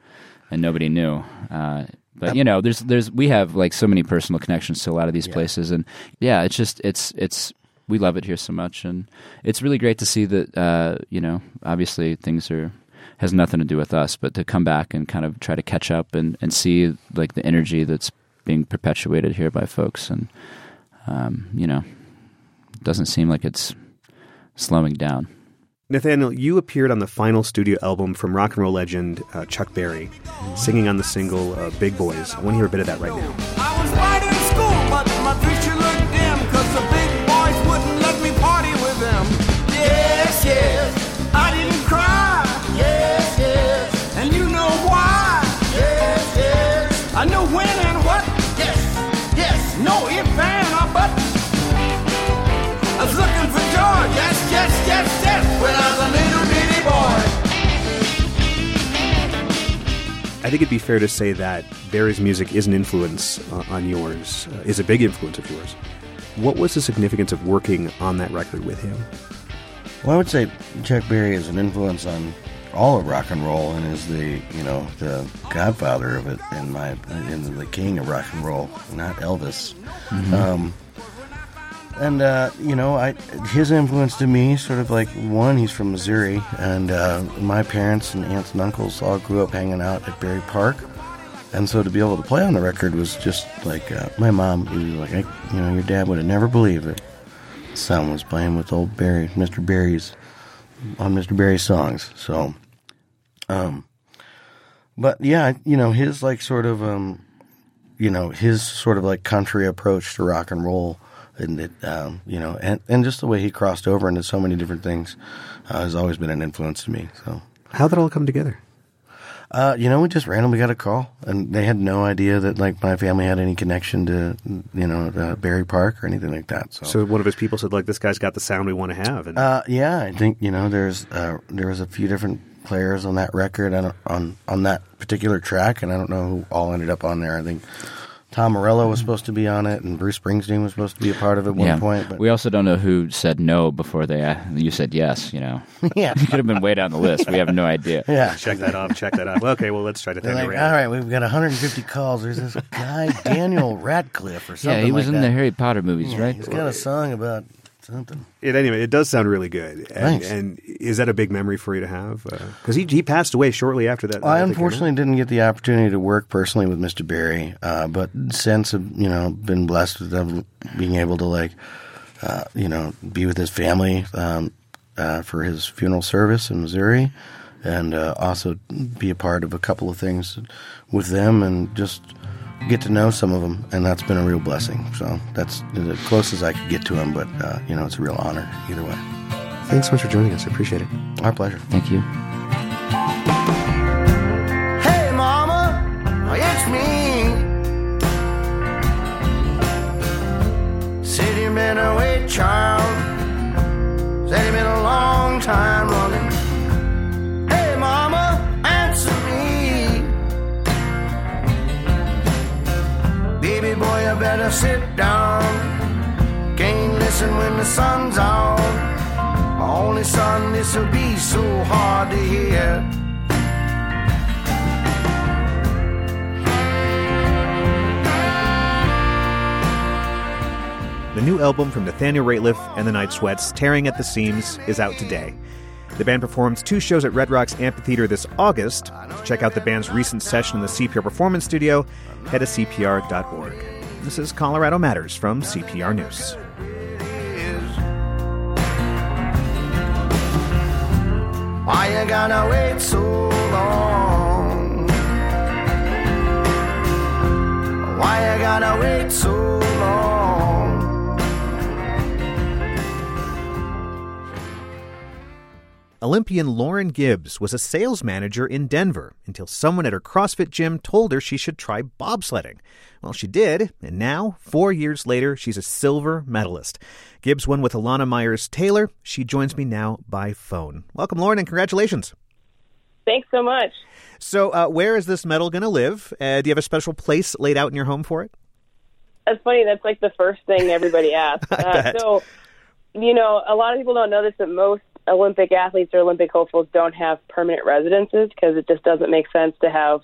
and 0.52 0.62
nobody 0.62 0.90
knew. 0.90 1.24
Uh, 1.50 1.86
but 2.16 2.36
you 2.36 2.44
know, 2.44 2.62
there's 2.62 2.80
there's 2.80 3.12
we 3.12 3.30
have 3.30 3.56
like 3.56 3.74
so 3.74 3.88
many 3.88 4.04
personal 4.04 4.40
connections 4.40 4.84
to 4.84 4.92
a 4.92 4.94
lot 4.94 5.08
of 5.08 5.14
these 5.14 5.28
places, 5.28 5.72
and 5.72 5.86
yeah, 6.20 6.44
it's 6.44 6.56
just 6.56 6.82
it's 6.84 7.12
it's 7.16 7.54
we 7.88 7.98
love 7.98 8.18
it 8.18 8.26
here 8.26 8.38
so 8.38 8.54
much, 8.54 8.86
and 8.86 9.10
it's 9.44 9.62
really 9.62 9.78
great 9.78 9.98
to 10.00 10.06
see 10.06 10.26
that 10.26 10.58
uh, 10.58 10.98
you 11.10 11.22
know 11.22 11.42
obviously 11.64 12.16
things 12.16 12.52
are 12.52 12.72
has 13.20 13.34
nothing 13.34 13.60
to 13.60 13.66
do 13.66 13.78
with 13.78 13.94
us, 13.94 14.16
but 14.16 14.34
to 14.34 14.44
come 14.44 14.64
back 14.64 14.94
and 14.94 15.08
kind 15.08 15.26
of 15.26 15.40
try 15.40 15.56
to 15.56 15.62
catch 15.62 15.92
up 15.92 16.16
and 16.16 16.38
and 16.42 16.54
see 16.54 16.98
like 17.14 17.34
the 17.34 17.46
energy 17.46 17.84
that's 17.84 18.12
being 18.46 18.66
perpetuated 18.66 19.34
here 19.34 19.52
by 19.52 19.66
folks, 19.66 20.10
and 20.10 20.28
um, 21.08 21.48
you 21.54 21.68
know, 21.68 21.84
it 22.74 22.84
doesn't 22.84 23.06
seem 23.06 23.30
like 23.30 23.46
it's 23.46 23.76
slowing 24.56 24.94
down. 24.94 25.28
Nathaniel, 25.90 26.32
you 26.32 26.58
appeared 26.58 26.92
on 26.92 27.00
the 27.00 27.08
final 27.08 27.44
studio 27.44 27.78
album 27.82 28.14
from 28.14 28.36
rock 28.36 28.52
and 28.52 28.60
roll 28.64 28.74
legend 28.74 29.24
uh, 29.34 29.46
Chuck 29.46 29.74
Berry, 29.74 30.10
singing 30.56 30.88
on 30.88 30.98
the 30.98 31.04
single 31.04 31.54
uh, 31.54 31.72
"Big 31.80 31.98
Boys." 31.98 32.36
I 32.36 32.42
want 32.42 32.54
to 32.54 32.56
hear 32.56 32.66
a 32.66 32.70
bit 32.70 32.80
of 32.80 32.86
that 32.88 33.00
right 33.00 33.16
now. 33.16 34.29
I 60.42 60.44
think 60.50 60.56
it'd 60.62 60.70
be 60.70 60.78
fair 60.78 61.00
to 61.00 61.08
say 61.08 61.34
that 61.34 61.66
Berry's 61.92 62.22
music 62.22 62.56
is 62.56 62.66
an 62.66 62.74
influence 62.74 63.40
uh, 63.52 63.64
on 63.70 63.90
yours, 63.90 64.48
uh, 64.54 64.62
is 64.62 64.80
a 64.80 64.84
big 64.86 65.02
influence 65.02 65.38
of 65.38 65.50
yours. 65.52 65.74
What 66.38 66.56
was 66.56 66.74
the 66.76 66.82
significance 66.82 67.34
of 67.34 67.46
working 67.46 67.92
on 68.00 68.18
that 68.20 68.32
record 68.32 68.64
with 68.64 68.82
him? 68.82 68.98
Well, 70.04 70.14
I 70.16 70.18
would 70.18 70.30
say 70.30 70.50
Chuck 70.84 71.04
Berry 71.10 71.36
is 71.36 71.50
an 71.50 71.58
influence 71.58 72.06
on 72.06 72.34
all 72.74 73.00
of 73.00 73.08
rock 73.08 73.32
and 73.32 73.44
roll, 73.46 73.74
and 73.74 73.86
is 73.94 74.08
the 74.08 74.40
you 74.56 74.64
know 74.64 74.88
the 75.00 75.28
godfather 75.50 76.16
of 76.16 76.28
it, 76.28 76.40
in 76.56 76.72
my 76.72 76.96
and 77.10 77.44
the 77.58 77.66
king 77.66 78.00
of 78.00 78.08
rock 78.08 78.26
and 78.32 78.46
roll, 78.46 78.70
not 78.94 79.18
Elvis. 79.18 79.74
Mhm. 80.10 80.34
Um, 80.34 80.74
and 82.00 82.22
uh, 82.22 82.52
you 82.60 82.76
know, 82.76 82.96
I 82.96 83.14
his 83.48 83.72
influence 83.72 84.18
to 84.18 84.28
me, 84.28 84.58
sort 84.58 84.80
of 84.80 84.90
like 84.90 85.10
one, 85.10 85.58
he's 85.58 85.72
from 85.72 85.92
Missouri, 85.92 86.42
and 86.58 86.92
uh, 86.92 87.24
my 87.40 87.64
parents 87.64 88.14
and 88.14 88.26
aunts 88.26 88.54
and 88.54 88.62
uncles 88.62 89.02
all 89.02 89.20
grew 89.20 89.44
up 89.44 89.52
hanging 89.52 89.82
out 89.82 90.08
at 90.08 90.20
Berry 90.20 90.42
Park, 90.42 90.78
and 91.54 91.70
so 91.70 91.84
to 91.84 91.90
be 91.90 92.00
able 92.00 92.18
to 92.18 92.24
play 92.24 92.44
on 92.44 92.54
the 92.54 92.62
record 92.62 92.96
was 92.96 93.16
just 93.18 93.48
like 93.66 93.92
uh, 93.92 94.10
my 94.18 94.32
mom. 94.32 94.66
Was 94.66 95.12
like, 95.12 95.26
you 95.54 95.60
know, 95.60 95.74
your 95.74 95.84
dad 95.84 96.08
would 96.08 96.18
have 96.18 96.28
never 96.28 96.48
believed 96.48 96.86
it. 96.86 97.02
Son 97.76 98.12
was 98.12 98.24
playing 98.24 98.56
with 98.56 98.74
old 98.74 98.96
Berry, 98.98 99.28
Mr. 99.30 99.66
Berry's 99.66 100.14
on 100.98 101.16
Mr. 101.16 101.36
Berry's 101.36 101.64
songs. 101.64 102.12
So, 102.16 102.54
um, 103.48 103.86
but 104.98 105.20
yeah, 105.22 105.54
you 105.66 105.78
know, 105.78 105.92
his 105.92 106.24
like 106.24 106.42
sort 106.42 106.66
of, 106.66 106.82
um, 106.84 107.24
you 107.98 108.10
know, 108.10 108.30
his 108.30 108.62
sort 108.62 108.98
of 108.98 109.04
like 109.04 109.24
country 109.24 109.66
approach 109.66 110.16
to 110.16 110.24
rock 110.24 110.52
and 110.52 110.64
roll, 110.64 111.00
and 111.40 111.60
it, 111.60 111.72
um, 111.84 112.22
you 112.28 112.40
know, 112.40 112.58
and 112.62 112.80
and 112.88 113.04
just 113.04 113.20
the 113.22 113.28
way 113.28 113.40
he 113.40 113.52
crossed 113.52 113.88
over 113.88 114.08
into 114.10 114.24
so 114.24 114.40
many 114.40 114.56
different 114.56 114.84
things 114.84 115.16
uh, 115.70 115.82
has 115.82 115.96
always 115.96 116.18
been 116.18 116.30
an 116.30 116.42
influence 116.42 116.84
to 116.86 116.92
me. 116.92 117.10
So, 117.26 117.42
How'd 117.72 117.94
it 117.94 117.98
all 118.00 118.10
come 118.10 118.26
together? 118.26 118.60
uh, 119.52 119.76
you 119.80 119.90
know, 119.90 120.00
we 120.00 120.08
just 120.08 120.28
randomly 120.28 120.60
got 120.60 120.70
a 120.70 120.76
call, 120.76 121.12
and 121.26 121.52
they 121.52 121.66
had 121.66 121.76
no 121.78 122.04
idea 122.06 122.40
that 122.40 122.60
like 122.60 122.82
my 122.84 122.96
family 122.96 123.26
had 123.26 123.40
any 123.40 123.56
connection 123.56 124.06
to, 124.06 124.38
you 124.76 124.86
know, 124.88 125.08
uh, 125.08 125.36
Berry 125.36 125.66
Park 125.66 126.04
or 126.04 126.08
anything 126.08 126.32
like 126.32 126.48
that. 126.48 126.72
So, 126.74 126.86
So 126.86 127.06
one 127.06 127.20
of 127.20 127.26
his 127.26 127.36
people 127.36 127.58
said, 127.58 127.74
"Like 127.74 127.86
this 127.88 127.98
guy's 128.00 128.20
got 128.20 128.36
the 128.36 128.40
sound 128.40 128.68
we 128.68 128.74
want 128.74 128.92
to 128.92 128.96
have." 128.96 129.26
And 129.28 129.38
Uh, 129.40 129.64
yeah, 129.68 130.00
I 130.00 130.12
think 130.12 130.38
you 130.40 130.52
know 130.52 130.70
there's 130.70 131.06
uh, 131.12 131.38
there 131.50 131.68
was 131.68 131.80
a 131.80 131.88
few 131.88 132.08
different 132.08 132.42
players 132.64 133.06
on 133.06 133.16
that 133.16 133.34
record 133.34 133.74
and 133.74 133.92
on 134.06 134.38
on 134.48 134.64
that 134.64 134.82
particular 135.00 135.40
track, 135.40 135.82
and 135.82 135.92
I 135.92 135.98
don't 135.98 136.10
know 136.12 136.28
who 136.30 136.46
all 136.52 136.72
ended 136.74 136.92
up 136.92 137.04
on 137.04 137.20
there. 137.20 137.36
I 137.36 137.42
think 137.42 137.64
Tom 138.40 138.54
Morello 138.54 138.88
was 138.88 139.00
supposed 139.02 139.26
to 139.26 139.34
be 139.34 139.50
on 139.50 139.66
it, 139.66 139.84
and 139.84 140.00
Bruce 140.00 140.18
Springsteen 140.18 140.64
was 140.64 140.72
supposed 140.72 140.96
to 140.96 141.02
be 141.02 141.10
a 141.10 141.14
part 141.14 141.38
of 141.38 141.46
it 141.46 141.50
at 141.50 141.56
one 141.58 141.68
yeah. 141.68 141.78
point. 141.78 142.08
But 142.08 142.20
we 142.20 142.30
also 142.30 142.50
don't 142.50 142.64
know 142.64 142.78
who 142.78 143.10
said 143.10 143.38
no 143.38 143.70
before 143.70 144.06
they 144.06 144.22
uh, 144.22 144.38
you 144.54 144.72
said 144.72 144.94
yes. 144.94 145.34
You 145.34 145.42
know, 145.42 145.62
Yeah. 145.98 146.14
you 146.16 146.26
could 146.26 146.38
have 146.40 146.48
been 146.48 146.62
way 146.62 146.74
down 146.74 146.92
the 146.92 146.98
list. 147.10 147.30
We 147.30 147.38
have 147.38 147.54
no 147.54 147.66
idea. 147.66 148.06
yeah, 148.08 148.36
check 148.36 148.60
that 148.60 148.76
off. 148.76 148.96
Check 148.96 149.12
that 149.16 149.28
off. 149.28 149.44
Okay, 149.44 149.72
well, 149.72 149.84
let's 149.84 150.02
try 150.02 150.14
to 150.14 150.22
think 150.22 150.36
like, 150.36 150.48
around. 150.48 150.64
all 150.64 150.72
right, 150.72 150.88
we've 150.88 151.10
got 151.10 151.22
150 151.22 151.82
calls. 151.82 152.24
There's 152.24 152.38
this 152.38 152.56
guy 152.72 153.08
Daniel 153.26 153.76
Radcliffe 153.76 154.50
or 154.50 154.56
something. 154.56 154.80
Yeah, 154.80 154.86
he 154.86 154.94
was 154.94 155.08
like 155.08 155.16
in 155.16 155.22
that. 155.22 155.28
the 155.28 155.34
Harry 155.34 155.52
Potter 155.52 155.82
movies, 155.82 156.14
Yeah, 156.14 156.22
right? 156.22 156.36
He's 156.36 156.48
got 156.48 156.66
a 156.66 156.72
song 156.72 157.12
about 157.12 157.44
something. 157.90 158.26
It, 158.42 158.56
anyway, 158.56 158.82
it 158.82 158.90
does 158.90 159.10
sound 159.10 159.28
really 159.28 159.50
good. 159.50 159.78
And, 159.78 159.88
Thanks. 159.88 160.30
and 160.30 160.60
is 160.66 160.98
that 160.98 161.10
a 161.10 161.14
big 161.14 161.32
memory 161.32 161.58
for 161.58 161.76
you 161.76 161.82
to 161.82 161.88
have? 161.88 162.24
Because 162.24 162.76
he 162.76 162.86
he 162.86 163.02
passed 163.02 163.34
away 163.34 163.52
shortly 163.52 163.88
after 163.88 164.08
that. 164.08 164.24
I 164.24 164.42
out. 164.42 164.50
unfortunately 164.50 164.92
didn't 164.92 165.16
get 165.16 165.28
the 165.28 165.42
opportunity 165.42 165.90
to 165.90 166.00
work 166.00 166.30
personally 166.30 166.68
with 166.68 166.80
Mr. 166.80 167.06
Berry, 167.06 167.56
uh, 167.62 167.88
but 167.88 168.10
since 168.32 168.74
I've, 168.74 168.90
you 168.96 169.10
know 169.10 169.32
been 169.32 169.68
blessed 169.68 170.00
with 170.00 170.10
them 170.12 170.46
being 170.78 170.96
able 170.96 171.18
to 171.18 171.26
like 171.26 171.52
uh, 172.22 172.46
you 172.54 172.70
know 172.70 172.94
be 173.12 173.26
with 173.26 173.38
his 173.38 173.50
family 173.50 174.06
um, 174.14 174.54
uh, 174.98 175.22
for 175.22 175.44
his 175.44 175.66
funeral 175.66 176.02
service 176.02 176.50
in 176.50 176.62
Missouri, 176.62 177.12
and 177.64 177.94
uh, 177.94 178.14
also 178.18 178.56
be 178.98 179.10
a 179.10 179.16
part 179.16 179.44
of 179.44 179.54
a 179.54 179.60
couple 179.60 179.90
of 179.90 179.98
things 179.98 180.40
with 180.92 181.08
them, 181.08 181.44
and 181.44 181.76
just 181.76 182.02
get 182.68 182.82
to 182.82 182.90
know 182.90 183.10
some 183.10 183.32
of 183.34 183.42
them, 183.42 183.66
and 183.72 183.86
that's 183.86 184.04
been 184.04 184.18
a 184.18 184.24
real 184.26 184.40
blessing. 184.40 184.86
So 184.94 185.20
that's 185.34 185.62
the 185.74 185.98
closest 186.06 186.44
I 186.44 186.54
could 186.54 186.70
get 186.70 186.86
to 186.88 186.96
him, 186.96 187.14
but 187.14 187.28
uh, 187.42 187.60
you 187.68 187.76
know 187.76 187.86
it's 187.86 187.98
a 187.98 188.02
real 188.02 188.16
honor 188.20 188.50
either 188.70 188.84
way. 188.84 188.98
Thanks 189.66 189.88
so 189.88 189.94
much 189.94 190.02
for 190.02 190.08
joining 190.08 190.34
us. 190.34 190.46
I 190.48 190.50
appreciate 190.50 190.82
it. 190.82 190.88
Our 191.24 191.32
pleasure. 191.32 191.60
Thank 191.70 191.92
you. 191.92 192.02
Hey, 194.82 195.12
mama, 195.16 195.82
it's 196.34 196.68
me. 196.68 196.90
Said 201.04 201.38
you've 201.42 201.54
been 201.56 201.78
away, 201.78 202.26
child. 202.28 202.82
Said 204.30 204.44
you've 204.46 204.56
been 204.56 204.66
a 204.66 204.84
long 204.84 205.40
time 205.40 205.99
better 214.20 214.52
sit 214.52 214.96
down. 214.98 215.42
Can't 216.58 216.94
listen 217.00 217.36
when 217.38 217.56
the 217.58 217.64
sun's 217.64 218.18
out. 218.18 218.60
Only 219.62 220.04
son, 220.04 220.52
this'll 220.52 220.86
be 220.88 221.16
so 221.16 221.42
hard 221.64 222.12
to 222.12 222.18
hear. 222.18 222.86
The 231.16 231.22
new 231.22 231.42
album 231.42 231.72
from 231.72 231.86
Nathaniel 231.86 232.26
Rateliff 232.26 232.58
and 232.78 232.86
the 232.86 232.92
Night 232.92 233.14
Sweats, 233.14 233.52
Tearing 233.54 233.88
at 233.88 233.98
the 233.98 234.04
Seams, 234.04 234.60
is 234.68 234.80
out 234.80 234.98
today. 234.98 235.34
The 235.98 236.06
band 236.06 236.22
performs 236.22 236.62
two 236.62 236.80
shows 236.80 237.04
at 237.04 237.14
Red 237.14 237.30
Rocks 237.30 237.60
Amphitheater 237.60 238.08
this 238.08 238.26
August. 238.38 238.88
To 238.88 239.22
check 239.26 239.44
out 239.44 239.54
the 239.54 239.62
band's 239.62 239.90
recent 239.90 240.24
session 240.24 240.58
in 240.58 240.62
the 240.62 240.68
CPR 240.68 241.04
Performance 241.04 241.46
Studio, 241.46 241.86
head 242.28 242.40
to 242.40 242.46
CPR.org. 242.46 243.79
This 244.10 244.18
is 244.18 244.32
Colorado 244.32 244.80
Matters 244.80 245.16
from 245.16 245.44
CPR 245.44 245.94
News. 245.94 246.34
Why 251.64 251.90
you 251.90 252.10
gonna 252.10 252.50
wait 252.50 252.82
so 252.82 253.00
long? 253.52 254.88
Why 258.00 258.29
Olympian 266.02 266.48
Lauren 266.48 266.90
Gibbs 266.90 267.42
was 267.42 267.54
a 267.54 267.60
sales 267.60 268.06
manager 268.06 268.48
in 268.48 268.68
Denver 268.68 269.16
until 269.28 269.46
someone 269.46 269.86
at 269.86 269.92
her 269.92 270.00
CrossFit 270.00 270.50
gym 270.50 270.80
told 270.80 271.12
her 271.12 271.20
she 271.20 271.36
should 271.36 271.58
try 271.58 271.82
bobsledding. 271.82 272.60
Well, 273.02 273.12
she 273.12 273.28
did, 273.28 273.74
and 273.82 274.00
now, 274.00 274.38
four 274.40 274.72
years 274.72 275.06
later, 275.06 275.36
she's 275.36 275.58
a 275.58 275.62
silver 275.62 276.24
medalist. 276.26 276.80
Gibbs 277.22 277.50
won 277.50 277.62
with 277.62 277.74
Elana 277.74 278.08
Meyers 278.08 278.48
Taylor. 278.48 278.90
She 279.04 279.26
joins 279.26 279.58
me 279.58 279.66
now 279.66 279.98
by 280.08 280.32
phone. 280.32 280.86
Welcome, 280.94 281.18
Lauren, 281.18 281.38
and 281.38 281.48
congratulations. 281.48 282.14
Thanks 283.04 283.28
so 283.30 283.44
much. 283.44 283.74
So, 284.20 284.52
uh, 284.52 284.68
where 284.70 284.96
is 284.96 285.06
this 285.06 285.26
medal 285.26 285.50
going 285.50 285.64
to 285.64 285.70
live? 285.70 286.14
Uh, 286.22 286.42
do 286.42 286.48
you 286.48 286.52
have 286.52 286.58
a 286.58 286.62
special 286.62 286.94
place 286.94 287.36
laid 287.40 287.58
out 287.58 287.72
in 287.72 287.76
your 287.76 287.86
home 287.86 288.04
for 288.04 288.24
it? 288.24 288.32
That's 289.26 289.44
funny. 289.44 289.66
That's 289.66 289.84
like 289.84 290.00
the 290.00 290.14
first 290.16 290.40
thing 290.46 290.70
everybody 290.70 291.14
asks. 291.14 291.52
Uh, 291.52 291.92
so, 291.98 292.24
you 292.94 293.14
know, 293.14 293.42
a 293.46 293.54
lot 293.54 293.74
of 293.74 293.80
people 293.82 293.96
don't 293.96 294.10
know 294.10 294.24
this, 294.24 294.34
but 294.38 294.48
most 294.48 294.82
Olympic 295.10 295.52
athletes 295.52 295.94
or 295.94 296.00
Olympic 296.00 296.32
hopefuls 296.32 296.68
don't 296.74 296.94
have 296.94 297.20
permanent 297.28 297.66
residences 297.66 298.30
because 298.30 298.56
it 298.56 298.68
just 298.68 298.84
doesn't 298.84 299.10
make 299.10 299.26
sense 299.32 299.56
to 299.62 299.70
have 299.70 300.02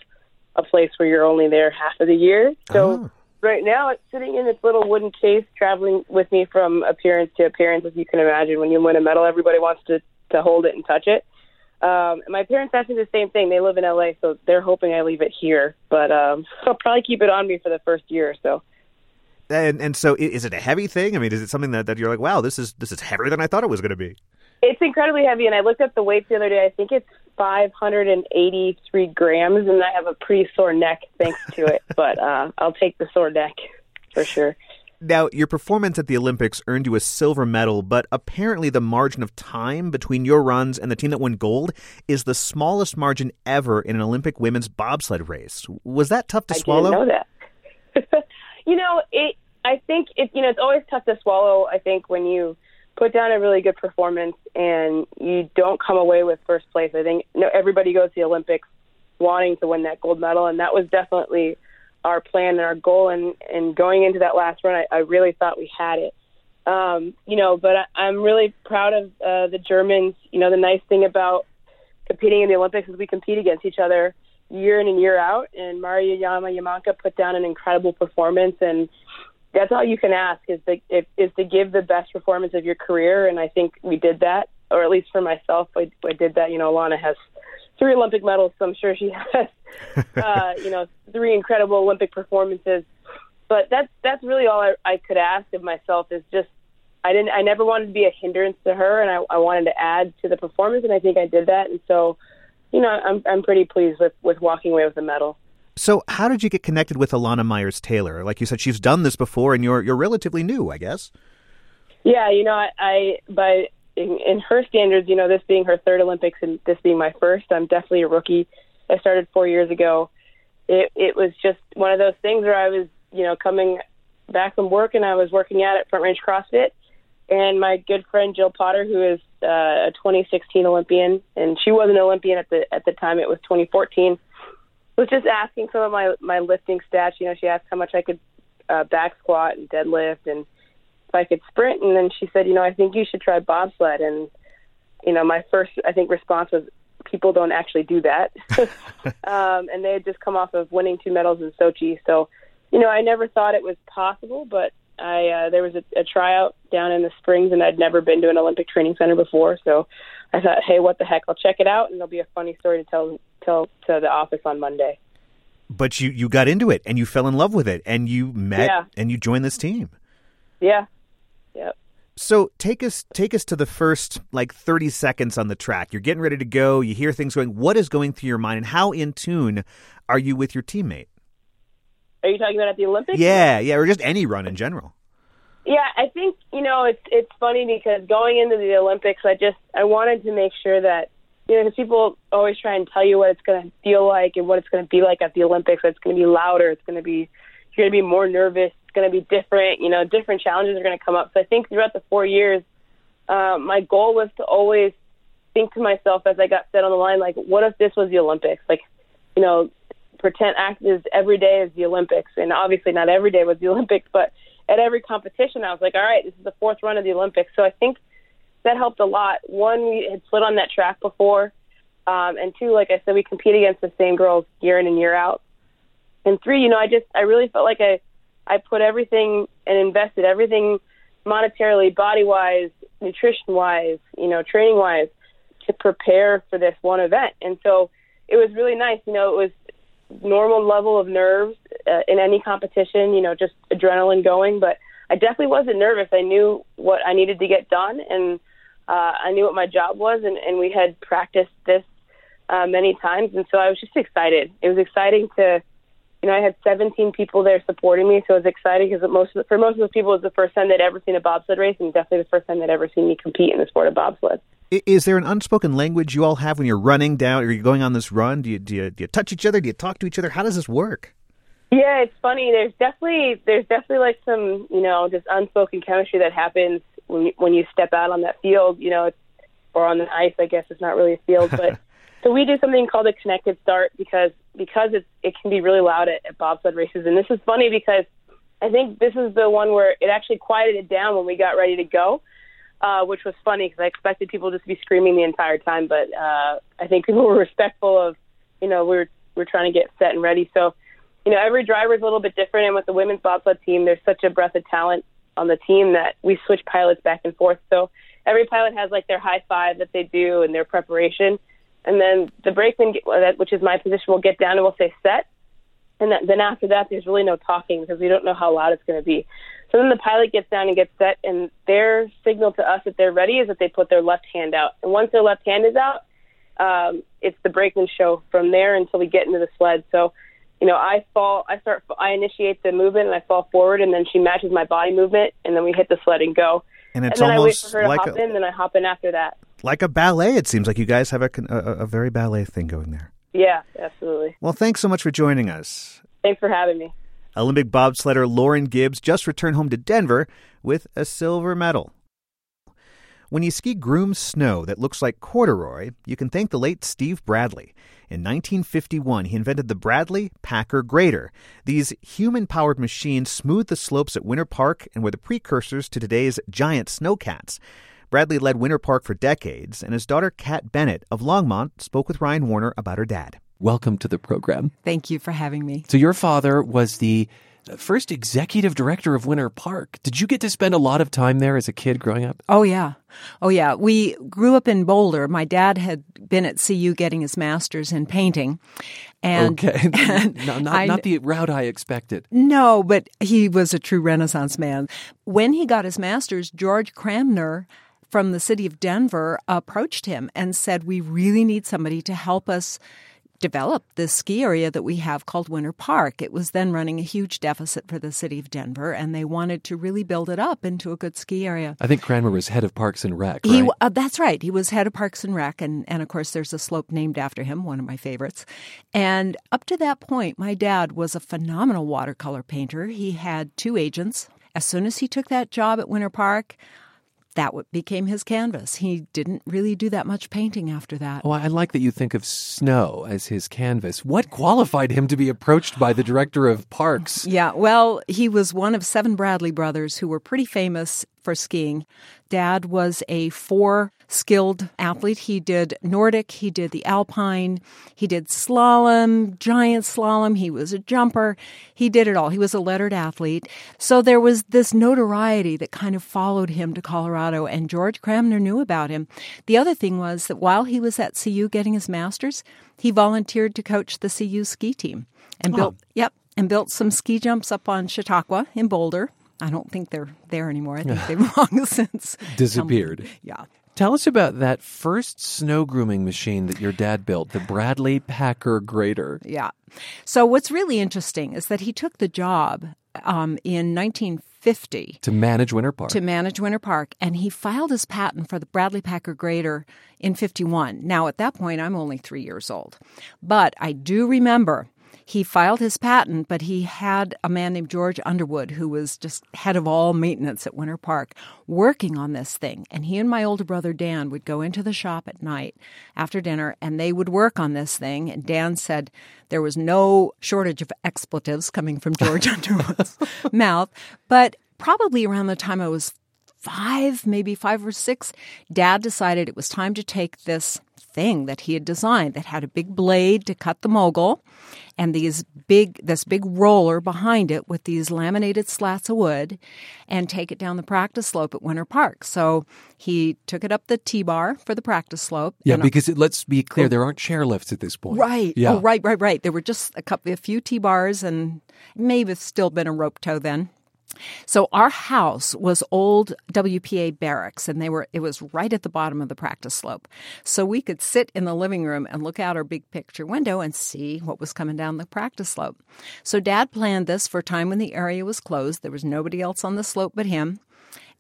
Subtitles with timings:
[0.56, 2.54] a place where you're only there half of the year.
[2.72, 3.10] So Oh.
[3.42, 7.46] right now it's sitting in its little wooden case, traveling with me from appearance to
[7.46, 7.86] appearance.
[7.86, 10.74] As you can imagine, when you win a medal, everybody wants to to hold it
[10.74, 11.24] and touch it.
[11.82, 13.50] Um, my parents asked me the same thing.
[13.50, 15.76] They live in LA, so they're hoping I leave it here.
[15.90, 18.64] But um, I'll probably keep it on me for the first year or so.
[19.50, 21.16] And and so, is it a heavy thing?
[21.16, 23.30] I mean, is it something that, that you're like, wow, this is this is heavier
[23.30, 24.16] than I thought it was going to be?
[24.68, 26.66] It's incredibly heavy, and I looked up the weights the other day.
[26.66, 31.84] I think it's 583 grams, and I have a pretty sore neck thanks to it.
[31.96, 33.54] but uh, I'll take the sore neck
[34.14, 34.56] for sure.
[35.02, 39.22] Now, your performance at the Olympics earned you a silver medal, but apparently the margin
[39.22, 41.74] of time between your runs and the team that won gold
[42.08, 45.68] is the smallest margin ever in an Olympic women's bobsled race.
[45.84, 46.92] Was that tough to I swallow?
[46.92, 47.22] didn't know
[47.94, 48.28] that.
[48.66, 49.36] you know, it.
[49.64, 50.32] I think it.
[50.34, 51.68] You know, it's always tough to swallow.
[51.72, 52.56] I think when you
[52.98, 56.92] put down a really good performance and you don't come away with first place.
[56.96, 58.68] I think you know, everybody goes to the Olympics
[59.20, 61.58] wanting to win that gold medal, and that was definitely
[62.04, 63.10] our plan and our goal.
[63.10, 66.14] And, and going into that last run, I, I really thought we had it.
[66.68, 70.16] Um, you know, but I, I'm really proud of uh, the Germans.
[70.32, 71.46] You know, the nice thing about
[72.08, 74.14] competing in the Olympics is we compete against each other
[74.50, 75.50] year in and year out.
[75.58, 78.90] And Maria Yama Jamanka put down an incredible performance, and
[79.56, 82.66] that's all you can ask is to is, is to give the best performance of
[82.66, 83.28] your career.
[83.28, 86.52] And I think we did that, or at least for myself, I, I did that.
[86.52, 87.16] You know, Lana has
[87.80, 89.48] three Olympic medals, so I'm sure she has,
[90.18, 92.84] uh, you know, three incredible Olympic performances.
[93.48, 96.50] But that's that's really all I, I could ask of myself is just
[97.04, 99.66] I didn't I never wanted to be a hindrance to her, and I, I wanted
[99.66, 101.70] to add to the performance, and I think I did that.
[101.70, 102.18] And so,
[102.74, 105.38] you know, I'm I'm pretty pleased with with walking away with a medal.
[105.78, 108.24] So, how did you get connected with Elana Meyers Taylor?
[108.24, 111.12] Like you said, she's done this before, and you're you're relatively new, I guess.
[112.04, 115.78] Yeah, you know, I, I by in, in her standards, you know, this being her
[115.78, 118.48] third Olympics and this being my first, I'm definitely a rookie.
[118.90, 120.10] I started four years ago.
[120.70, 123.80] It it was just one of those things where I was, you know, coming
[124.32, 126.70] back from work and I was working out at Front Range CrossFit,
[127.28, 131.90] and my good friend Jill Potter, who is uh, a 2016 Olympian, and she was
[131.90, 133.20] an Olympian at the at the time.
[133.20, 134.18] It was 2014.
[134.98, 137.14] Was just asking some of my my lifting stats.
[137.20, 138.20] You know, she asked how much I could
[138.70, 140.46] uh, back squat and deadlift and
[141.10, 141.84] if I could sprint.
[141.84, 144.02] And then she said, you know, I think you should try bobsled.
[144.02, 144.30] And,
[145.06, 146.64] you know, my first, I think, response was,
[147.06, 148.32] people don't actually do that.
[149.26, 152.00] um, and they had just come off of winning two medals in Sochi.
[152.06, 152.30] So,
[152.72, 156.04] you know, I never thought it was possible, but I, uh, there was a, a
[156.04, 159.58] tryout down in the Springs and I'd never been to an Olympic training center before.
[159.64, 159.88] So
[160.34, 161.24] I thought, hey, what the heck?
[161.28, 164.10] I'll check it out and it'll be a funny story to tell, tell to the
[164.10, 165.00] office on Monday.
[165.70, 168.32] But you you got into it, and you fell in love with it, and you
[168.34, 168.84] met, Yeah.
[168.96, 169.90] and you joined this team.
[170.60, 170.86] Yeah.
[171.56, 171.76] Yep.
[172.18, 175.92] So take us take us to the first like 30 seconds on the track.
[175.92, 177.56] You're getting ready to go, you hear things going.
[177.56, 179.66] What is going through your mind and how in tune
[180.08, 181.08] are you with your teammate?
[182.26, 183.20] Are you talking about at the Olympics?
[183.20, 184.96] Yeah, yeah, or just any run in general.
[185.64, 189.58] Yeah, I think you know it's it's funny because going into the Olympics, I just
[189.76, 191.10] I wanted to make sure that
[191.48, 194.34] you know because people always try and tell you what it's going to feel like
[194.36, 195.82] and what it's going to be like at the Olympics.
[195.84, 196.72] It's going to be louder.
[196.72, 197.30] It's going to be
[197.76, 198.72] you're going to be more nervous.
[198.84, 199.82] It's going to be different.
[199.82, 201.32] You know, different challenges are going to come up.
[201.34, 202.64] So I think throughout the four years,
[203.30, 204.94] uh, my goal was to always
[205.54, 208.10] think to myself as I got set on the line, like, what if this was
[208.10, 208.64] the Olympics?
[208.68, 208.82] Like,
[209.36, 209.70] you know,
[210.26, 213.68] pretend act as every day is the Olympics, and obviously not every day was the
[213.74, 214.34] Olympics, but
[214.68, 217.14] at every competition, I was like, all right, this is the fourth run of the
[217.14, 217.52] Olympics.
[217.56, 217.98] So I think
[218.64, 219.38] that helped a lot.
[219.44, 221.54] One, we had slid on that track before,
[222.08, 224.98] um, and two, like I said, we compete against the same girls year in and
[224.98, 225.44] year out.
[226.26, 228.00] And three, you know, I just I really felt like I
[228.48, 230.80] I put everything and invested everything
[231.24, 235.10] monetarily, body wise, nutrition wise, you know, training wise,
[235.68, 237.34] to prepare for this one event.
[237.44, 237.92] And so
[238.28, 239.00] it was really nice.
[239.06, 239.52] You know, it was
[240.22, 243.14] normal level of nerves uh, in any competition.
[243.14, 244.78] You know, just adrenaline going, but
[245.10, 246.08] I definitely wasn't nervous.
[246.12, 248.40] I knew what I needed to get done, and
[248.88, 251.84] uh, I knew what my job was, and, and we had practiced this
[252.50, 254.52] uh, many times, and so I was just excited.
[254.62, 255.62] It was exciting to,
[256.22, 259.32] you know, I had 17 people there supporting me, so it was exciting because most
[259.48, 261.58] for most of those people, it was the first time they'd ever seen a bobsled
[261.58, 263.94] race, and definitely the first time they'd ever seen me compete in the sport of
[263.94, 264.40] bobsled.
[264.86, 267.82] Is there an unspoken language you all have when you're running down or you're going
[267.82, 268.42] on this run?
[268.42, 269.62] Do you, do you, do you touch each other?
[269.62, 270.30] Do you talk to each other?
[270.30, 271.16] How does this work?
[271.72, 272.52] Yeah, it's funny.
[272.52, 277.34] There's definitely there's definitely like some you know just unspoken chemistry that happens when you,
[277.38, 278.80] when you step out on that field.
[278.80, 279.12] You know,
[279.76, 280.34] or on the ice.
[280.40, 281.80] I guess it's not really a field, but
[282.24, 285.82] so we do something called a connected start because because it's it can be really
[285.82, 287.06] loud at, at bobsled races.
[287.06, 288.06] And this is funny because
[288.62, 291.52] I think this is the one where it actually quieted it down when we got
[291.52, 292.22] ready to go.
[292.82, 295.88] Uh, which was funny because I expected people just to be screaming the entire time,
[295.88, 298.16] but uh, I think people were respectful of,
[298.62, 300.52] you know, we we're we're trying to get set and ready.
[300.54, 300.76] So
[301.26, 302.68] you know, every driver is a little bit different.
[302.68, 305.04] And with the women's bobsled team, there's such a breadth of talent
[305.36, 307.58] on the team that we switch pilots back and forth.
[307.70, 307.90] So
[308.26, 311.40] every pilot has like their high five that they do and their preparation.
[311.84, 312.94] And then the brakeman,
[313.38, 315.28] which is my position, will get down and we'll say set.
[316.00, 318.84] And then after that, there's really no talking because we don't know how loud it's
[318.86, 319.26] going to be.
[319.76, 322.96] So then the pilot gets down and gets set, and their signal to us that
[322.96, 324.72] they're ready is that they put their left hand out.
[324.82, 326.06] And once their left hand is out,
[326.58, 329.84] um, it's the brakeman show from there until we get into the sled.
[329.92, 330.14] So
[330.62, 333.94] you know, I fall, I start, I initiate the movement and I fall forward, and
[333.94, 336.64] then she matches my body movement, and then we hit the sled and go.
[336.94, 338.52] And it's then I wait almost for her to like hop a- in, then I
[338.52, 339.36] hop in after that.
[339.62, 342.68] Like a ballet, it seems like you guys have a, a, a very ballet thing
[342.68, 343.12] going there.
[343.34, 344.38] Yeah, absolutely.
[344.40, 346.02] Well, thanks so much for joining us.
[346.24, 346.94] Thanks for having me.
[347.38, 350.28] Olympic bobsledder Lauren Gibbs just returned home to Denver
[350.64, 351.92] with a silver medal.
[353.30, 357.26] When you ski groomed snow that looks like corduroy, you can thank the late Steve
[357.26, 357.74] Bradley.
[358.08, 361.32] In 1951, he invented the Bradley Packer Grader.
[361.66, 366.00] These human powered machines smoothed the slopes at Winter Park and were the precursors to
[366.00, 367.58] today's giant snowcats.
[368.12, 372.22] Bradley led Winter Park for decades, and his daughter Kat Bennett of Longmont spoke with
[372.22, 373.40] Ryan Warner about her dad.
[373.60, 374.72] Welcome to the program.
[374.84, 375.86] Thank you for having me.
[375.88, 377.28] So, your father was the
[377.78, 379.98] first executive director of Winter Park.
[380.04, 382.44] Did you get to spend a lot of time there as a kid growing up?
[382.50, 382.94] Oh, yeah.
[383.42, 383.74] Oh, yeah.
[383.74, 385.28] We grew up in Boulder.
[385.28, 388.60] My dad had been at CU getting his master's in painting.
[389.24, 389.90] And, okay.
[390.00, 392.28] and no, not, I- not the route I expected.
[392.30, 394.88] No, but he was a true Renaissance man.
[395.24, 397.68] When he got his master's, George Cranmer
[398.12, 402.48] from the city of Denver approached him and said, We really need somebody to help
[402.50, 402.80] us
[403.40, 406.22] develop this ski area that we have called Winter Park.
[406.22, 409.64] It was then running a huge deficit for the city of Denver, and they wanted
[409.66, 411.76] to really build it up into a good ski area.
[411.80, 413.54] I think Cranmer was head of Parks and Rec, right?
[413.54, 414.42] He, uh, that's right.
[414.42, 417.18] He was head of Parks and Rec, and, and of course, there's a slope named
[417.18, 418.46] after him, one of my favorites.
[418.94, 422.88] And up to that point, my dad was a phenomenal watercolor painter.
[422.88, 424.30] He had two agents.
[424.54, 426.56] As soon as he took that job at Winter Park,
[427.36, 428.76] that became his canvas.
[428.76, 431.22] He didn't really do that much painting after that.
[431.24, 434.04] Oh, I like that you think of snow as his canvas.
[434.04, 437.26] What qualified him to be approached by the director of parks?
[437.26, 441.86] Yeah, well, he was one of seven Bradley brothers who were pretty famous for skiing.
[442.30, 445.20] Dad was a four skilled athlete.
[445.20, 447.60] He did Nordic, he did the Alpine,
[447.94, 451.36] he did slalom, giant slalom, he was a jumper.
[451.74, 452.30] He did it all.
[452.30, 453.48] He was a lettered athlete.
[453.78, 458.40] So there was this notoriety that kind of followed him to Colorado, and George Cranmer
[458.40, 459.08] knew about him.
[459.46, 462.44] The other thing was that while he was at CU getting his master's,
[462.78, 465.06] he volunteered to coach the CU ski team
[465.42, 465.58] and Oh.
[465.58, 469.10] built, yep, and built some ski jumps up on Chautauqua in Boulder.
[469.42, 470.78] I don't think they're there anymore.
[470.78, 473.06] I think they've long since Disappeared.
[473.22, 473.46] yeah.
[473.76, 478.62] Tell us about that first snow grooming machine that your dad built, the Bradley Packer
[478.62, 479.20] Grader.
[479.26, 479.52] Yeah.
[480.06, 482.68] So what's really interesting is that he took the job
[483.04, 485.90] um, in 1950 To manage Winter Park.
[485.92, 489.66] to manage Winter Park, and he filed his patent for the Bradley Packer Grader
[490.00, 490.80] in 51.
[490.82, 492.78] Now, at that point, I'm only three years old.
[493.22, 494.70] But I do remember
[495.08, 499.24] he filed his patent, but he had a man named George Underwood, who was just
[499.36, 501.14] head of all maintenance at Winter Park,
[501.46, 502.66] working on this thing.
[502.72, 505.56] And he and my older brother Dan would go into the shop at night
[505.96, 508.10] after dinner and they would work on this thing.
[508.10, 508.90] And Dan said
[509.30, 512.98] there was no shortage of expletives coming from George Underwood's
[513.32, 513.70] mouth.
[514.08, 515.94] But probably around the time I was
[516.46, 518.14] five, maybe five or six,
[518.54, 522.44] Dad decided it was time to take this thing that he had designed that had
[522.44, 524.24] a big blade to cut the mogul
[524.78, 529.38] and these big this big roller behind it with these laminated slats of wood
[529.88, 532.04] and take it down the practice slope at Winter Park.
[532.04, 532.46] So
[532.78, 535.36] he took it up the T-bar for the practice slope.
[535.44, 536.70] Yeah, uh, because it, let's be clear, oh.
[536.70, 538.00] there aren't chair lifts at this point.
[538.00, 538.34] Right.
[538.38, 538.54] Yeah.
[538.54, 539.22] Oh, right, right, right.
[539.22, 541.42] There were just a couple, a few T bars, and
[541.76, 543.50] maybe still been a rope tow then.
[544.26, 547.88] So our house was old WPA barracks, and they were.
[547.94, 549.88] It was right at the bottom of the practice slope,
[550.24, 553.42] so we could sit in the living room and look out our big picture window
[553.42, 555.62] and see what was coming down the practice slope.
[556.04, 558.62] So Dad planned this for a time when the area was closed.
[558.62, 560.40] There was nobody else on the slope but him.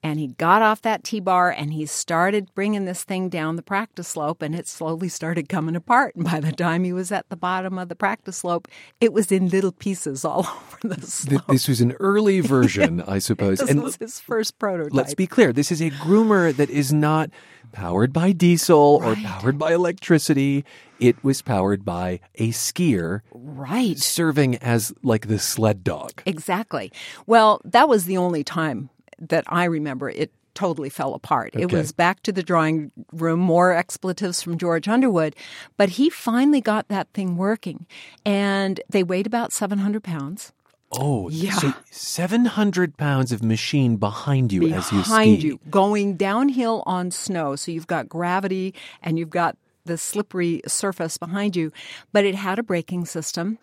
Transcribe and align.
And 0.03 0.19
he 0.19 0.27
got 0.27 0.61
off 0.61 0.81
that 0.83 1.03
T 1.03 1.19
bar 1.19 1.49
and 1.49 1.73
he 1.73 1.85
started 1.87 2.53
bringing 2.53 2.85
this 2.85 3.03
thing 3.03 3.27
down 3.29 3.55
the 3.55 3.63
practice 3.63 4.07
slope, 4.09 4.41
and 4.41 4.53
it 4.53 4.67
slowly 4.67 5.09
started 5.09 5.49
coming 5.49 5.75
apart. 5.75 6.15
And 6.15 6.23
by 6.25 6.39
the 6.39 6.51
time 6.51 6.83
he 6.83 6.93
was 6.93 7.11
at 7.11 7.27
the 7.29 7.35
bottom 7.35 7.79
of 7.79 7.89
the 7.89 7.95
practice 7.95 8.37
slope, 8.37 8.67
it 9.01 9.13
was 9.13 9.31
in 9.31 9.49
little 9.49 9.71
pieces 9.71 10.23
all 10.23 10.39
over 10.83 10.87
the 10.89 10.95
Th- 10.95 11.07
slope. 11.07 11.47
This 11.47 11.67
was 11.67 11.81
an 11.81 11.93
early 11.93 12.39
version, 12.41 13.01
I 13.01 13.17
suppose. 13.19 13.59
This 13.59 13.69
and 13.71 13.81
was 13.81 13.95
his 13.97 14.19
first 14.19 14.59
prototype. 14.59 14.93
let's 14.93 15.15
be 15.15 15.25
clear 15.27 15.51
this 15.51 15.71
is 15.71 15.81
a 15.81 15.89
groomer 15.89 16.55
that 16.55 16.69
is 16.69 16.93
not 16.93 17.29
powered 17.71 18.13
by 18.13 18.31
diesel 18.31 19.01
or 19.03 19.15
powered 19.15 19.57
by 19.57 19.73
electricity. 19.73 20.63
It 20.99 21.21
was 21.23 21.41
powered 21.41 21.83
by 21.83 22.19
a 22.35 22.49
skier. 22.49 23.21
Right. 23.33 23.97
Serving 23.97 24.57
as 24.57 24.93
like 25.03 25.27
the 25.27 25.39
sled 25.39 25.83
dog. 25.83 26.21
Exactly. 26.25 26.91
Well, 27.25 27.59
that 27.65 27.89
was 27.89 28.05
the 28.05 28.17
only 28.17 28.43
time 28.43 28.89
that 29.19 29.43
I 29.47 29.65
remember 29.65 30.09
it 30.09 30.31
totally 30.53 30.89
fell 30.89 31.13
apart. 31.13 31.53
It 31.53 31.71
was 31.71 31.91
back 31.91 32.23
to 32.23 32.31
the 32.31 32.41
drawing 32.41 32.91
room, 33.11 33.39
more 33.41 33.73
expletives 33.73 34.41
from 34.41 34.57
George 34.57 34.87
Underwood, 34.87 35.35
but 35.77 35.89
he 35.89 36.09
finally 36.09 36.61
got 36.61 36.87
that 36.87 37.09
thing 37.13 37.35
working. 37.35 37.85
And 38.25 38.79
they 38.89 39.03
weighed 39.03 39.27
about 39.27 39.51
700 39.51 40.03
pounds. 40.03 40.53
Oh, 40.91 41.29
Yeah. 41.29 41.51
So 41.55 41.73
700 41.91 42.95
pounds 42.97 43.31
of 43.31 43.43
machine 43.43 43.97
behind 43.97 44.53
you 44.53 44.67
as 44.67 44.91
you 44.91 45.01
ski. 45.01 45.09
behind 45.09 45.43
you, 45.43 45.59
going 45.69 46.15
downhill 46.15 46.83
on 46.85 47.11
snow. 47.11 47.55
So 47.57 47.71
you've 47.71 47.87
got 47.87 48.07
gravity 48.07 48.73
and 49.01 49.19
you've 49.19 49.29
got 49.29 49.57
the 49.85 49.97
slippery 49.97 50.61
surface 50.67 51.17
behind 51.17 51.55
you, 51.55 51.71
but 52.11 52.25
it 52.25 52.35
had 52.35 52.59
a 52.59 52.63
braking 52.63 53.05
system. 53.05 53.57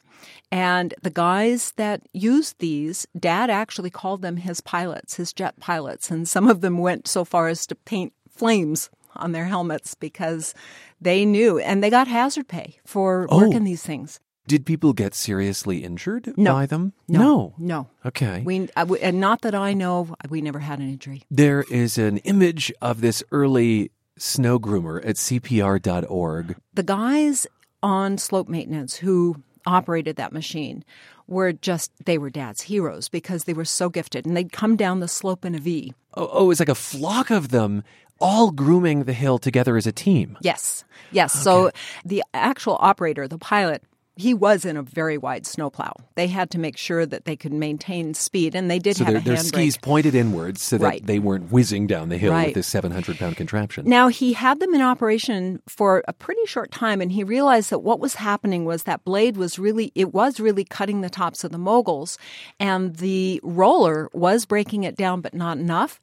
And 0.50 0.94
the 1.02 1.10
guys 1.10 1.72
that 1.76 2.02
used 2.12 2.56
these, 2.58 3.06
Dad 3.18 3.50
actually 3.50 3.90
called 3.90 4.22
them 4.22 4.36
his 4.36 4.60
pilots, 4.60 5.16
his 5.16 5.32
jet 5.32 5.58
pilots. 5.58 6.10
And 6.10 6.28
some 6.28 6.48
of 6.48 6.60
them 6.60 6.78
went 6.78 7.08
so 7.08 7.24
far 7.24 7.48
as 7.48 7.66
to 7.66 7.74
paint 7.74 8.12
flames 8.30 8.88
on 9.16 9.32
their 9.32 9.46
helmets 9.46 9.94
because 9.94 10.54
they 11.00 11.24
knew 11.24 11.58
and 11.58 11.82
they 11.82 11.90
got 11.90 12.06
hazard 12.08 12.48
pay 12.48 12.76
for 12.84 13.26
Oh. 13.30 13.38
working 13.38 13.64
these 13.64 13.82
things. 13.82 14.20
Did 14.48 14.66
people 14.66 14.92
get 14.92 15.14
seriously 15.14 15.84
injured 15.84 16.34
No. 16.36 16.52
by 16.54 16.66
them? 16.66 16.92
No, 17.08 17.20
no. 17.20 17.54
No. 17.58 17.86
Okay. 18.06 18.42
We, 18.44 18.62
uh, 18.76 18.82
w- 18.84 19.00
and 19.02 19.20
not 19.20 19.42
that 19.42 19.54
I 19.54 19.72
know, 19.72 20.00
of, 20.00 20.14
we 20.30 20.40
never 20.40 20.58
had 20.58 20.78
an 20.80 20.88
injury. 20.88 21.22
There 21.30 21.62
is 21.70 21.96
an 21.98 22.18
image 22.18 22.72
of 22.82 23.00
this 23.02 23.22
early 23.30 23.90
snow 24.18 24.58
groomer 24.58 25.04
at 25.04 25.16
CPR.org. 25.16 26.56
the 26.74 26.82
guys 26.82 27.46
on 27.82 28.18
slope 28.18 28.48
maintenance 28.48 28.96
who 28.96 29.42
operated 29.66 30.16
that 30.16 30.32
machine 30.32 30.84
were 31.26 31.52
just 31.52 31.92
they 32.04 32.18
were 32.18 32.30
dad's 32.30 32.62
heroes 32.62 33.08
because 33.08 33.44
they 33.44 33.54
were 33.54 33.64
so 33.64 33.88
gifted. 33.88 34.26
And 34.26 34.36
they'd 34.36 34.52
come 34.52 34.76
down 34.76 35.00
the 35.00 35.08
slope 35.08 35.44
in 35.44 35.54
a 35.54 35.58
v. 35.58 35.94
Oh, 36.14 36.28
oh, 36.32 36.50
it's 36.50 36.60
like 36.60 36.68
a 36.68 36.74
flock 36.74 37.30
of 37.30 37.48
them 37.48 37.82
all 38.20 38.50
grooming 38.50 39.04
the 39.04 39.12
hill 39.12 39.38
together 39.38 39.76
as 39.76 39.86
a 39.86 39.92
team. 39.92 40.36
yes. 40.40 40.84
Yes. 41.10 41.32
So 41.32 41.70
the 42.04 42.22
actual 42.32 42.76
operator 42.80 43.26
the 43.28 43.38
pilot 43.38 43.82
he 44.16 44.34
was 44.34 44.64
in 44.64 44.76
a 44.76 44.82
very 44.82 45.16
wide 45.16 45.46
snowplow 45.46 45.92
they 46.16 46.26
had 46.26 46.50
to 46.50 46.58
make 46.58 46.76
sure 46.76 47.06
that 47.06 47.24
they 47.24 47.34
could 47.36 47.52
maintain 47.52 48.12
speed 48.12 48.54
and 48.54 48.70
they 48.70 48.78
did 48.78 48.96
So 48.96 49.04
have 49.04 49.14
their, 49.14 49.22
their 49.22 49.36
skis 49.38 49.76
pointed 49.78 50.14
inwards 50.14 50.62
so 50.62 50.76
that 50.78 50.84
Right. 50.84 51.06
they 51.06 51.18
weren't 51.18 51.50
whizzing 51.50 51.86
down 51.86 52.08
the 52.10 52.18
hill 52.18 52.32
Right. 52.32 52.48
with 52.48 52.54
this 52.54 52.66
700 52.66 53.18
pound 53.18 53.36
contraption. 53.36 53.88
Now, 53.88 54.08
he 54.08 54.34
had 54.34 54.60
them 54.60 54.74
in 54.74 54.82
operation 54.82 55.62
for 55.66 56.02
a 56.06 56.12
pretty 56.12 56.44
short 56.46 56.70
time, 56.70 57.00
and 57.00 57.12
he 57.12 57.24
realized 57.24 57.70
that 57.70 57.78
what 57.78 58.00
was 58.00 58.16
happening 58.16 58.64
was 58.66 58.82
that 58.82 59.04
blade 59.04 59.36
was 59.38 59.58
really, 59.58 59.90
it 59.94 60.12
was 60.12 60.38
really 60.40 60.64
cutting 60.64 61.00
the 61.00 61.10
tops 61.10 61.42
of 61.44 61.50
the 61.50 61.58
moguls, 61.58 62.18
and 62.60 62.96
the 62.96 63.40
roller 63.42 64.10
was 64.12 64.44
breaking 64.44 64.84
it 64.84 64.96
down, 64.96 65.20
but 65.22 65.32
not 65.34 65.56
enough. 65.56 66.00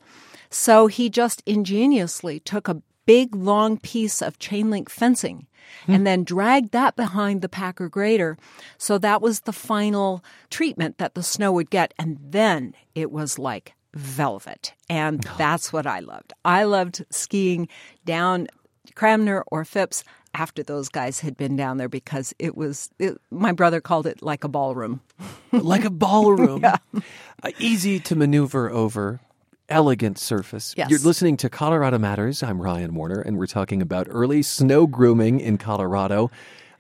So 0.50 0.88
he 0.88 1.10
just 1.10 1.44
ingeniously 1.46 2.40
took 2.40 2.68
a 2.68 2.82
big, 3.10 3.34
long 3.34 3.76
piece 3.80 4.22
of 4.22 4.38
chain 4.38 4.70
link 4.70 4.88
fencing 4.88 5.48
and 5.88 6.06
then 6.06 6.24
dragged 6.24 6.74
that 6.74 6.96
behind 6.96 7.42
the 7.42 7.50
Packer 7.50 7.90
grader. 7.90 8.38
So 8.78 9.00
that 9.00 9.20
was 9.20 9.40
the 9.40 9.52
final 9.52 10.24
treatment 10.52 11.00
that 11.00 11.16
the 11.16 11.24
snow 11.24 11.52
would 11.54 11.72
get. 11.72 11.92
And 11.98 12.20
then 12.22 12.76
it 12.94 13.12
was 13.12 13.40
like 13.40 13.74
velvet. 13.96 14.74
And 14.92 15.24
that's 15.40 15.74
what 15.74 15.88
I 15.88 16.02
loved. 16.02 16.34
I 16.46 16.66
loved 16.66 17.04
skiing 17.10 17.68
down 18.06 18.48
Cranmer 18.94 19.44
or 19.48 19.66
Phipps 19.66 20.04
after 20.36 20.62
those 20.62 20.88
guys 20.88 21.22
had 21.22 21.36
been 21.36 21.56
down 21.56 21.78
there 21.78 21.90
because 21.90 22.32
it 22.38 22.56
was, 22.56 22.92
it, 23.00 23.18
my 23.32 23.54
brother 23.54 23.82
called 23.82 24.06
it 24.06 24.22
like 24.22 24.44
a 24.44 24.48
ballroom. 24.48 25.02
like 25.52 25.84
a 25.84 25.90
ballroom. 25.90 26.64
Uh, 27.42 27.52
easy 27.58 28.02
to 28.02 28.18
maneuver 28.18 28.70
over. 28.70 29.22
Elegant 29.70 30.18
surface. 30.18 30.74
Yes. 30.76 30.90
You're 30.90 31.00
listening 31.00 31.38
to 31.38 31.50
Colorado 31.50 32.00
Matters. 32.00 32.42
I'm 32.42 32.60
Ryan 32.60 32.96
Warner, 32.96 33.22
and 33.22 33.38
we're 33.38 33.46
talking 33.46 33.82
about 33.84 34.08
early 34.10 34.42
snow 34.42 34.88
grooming 34.88 35.40
in 35.40 35.60
Colorado. 35.60 36.32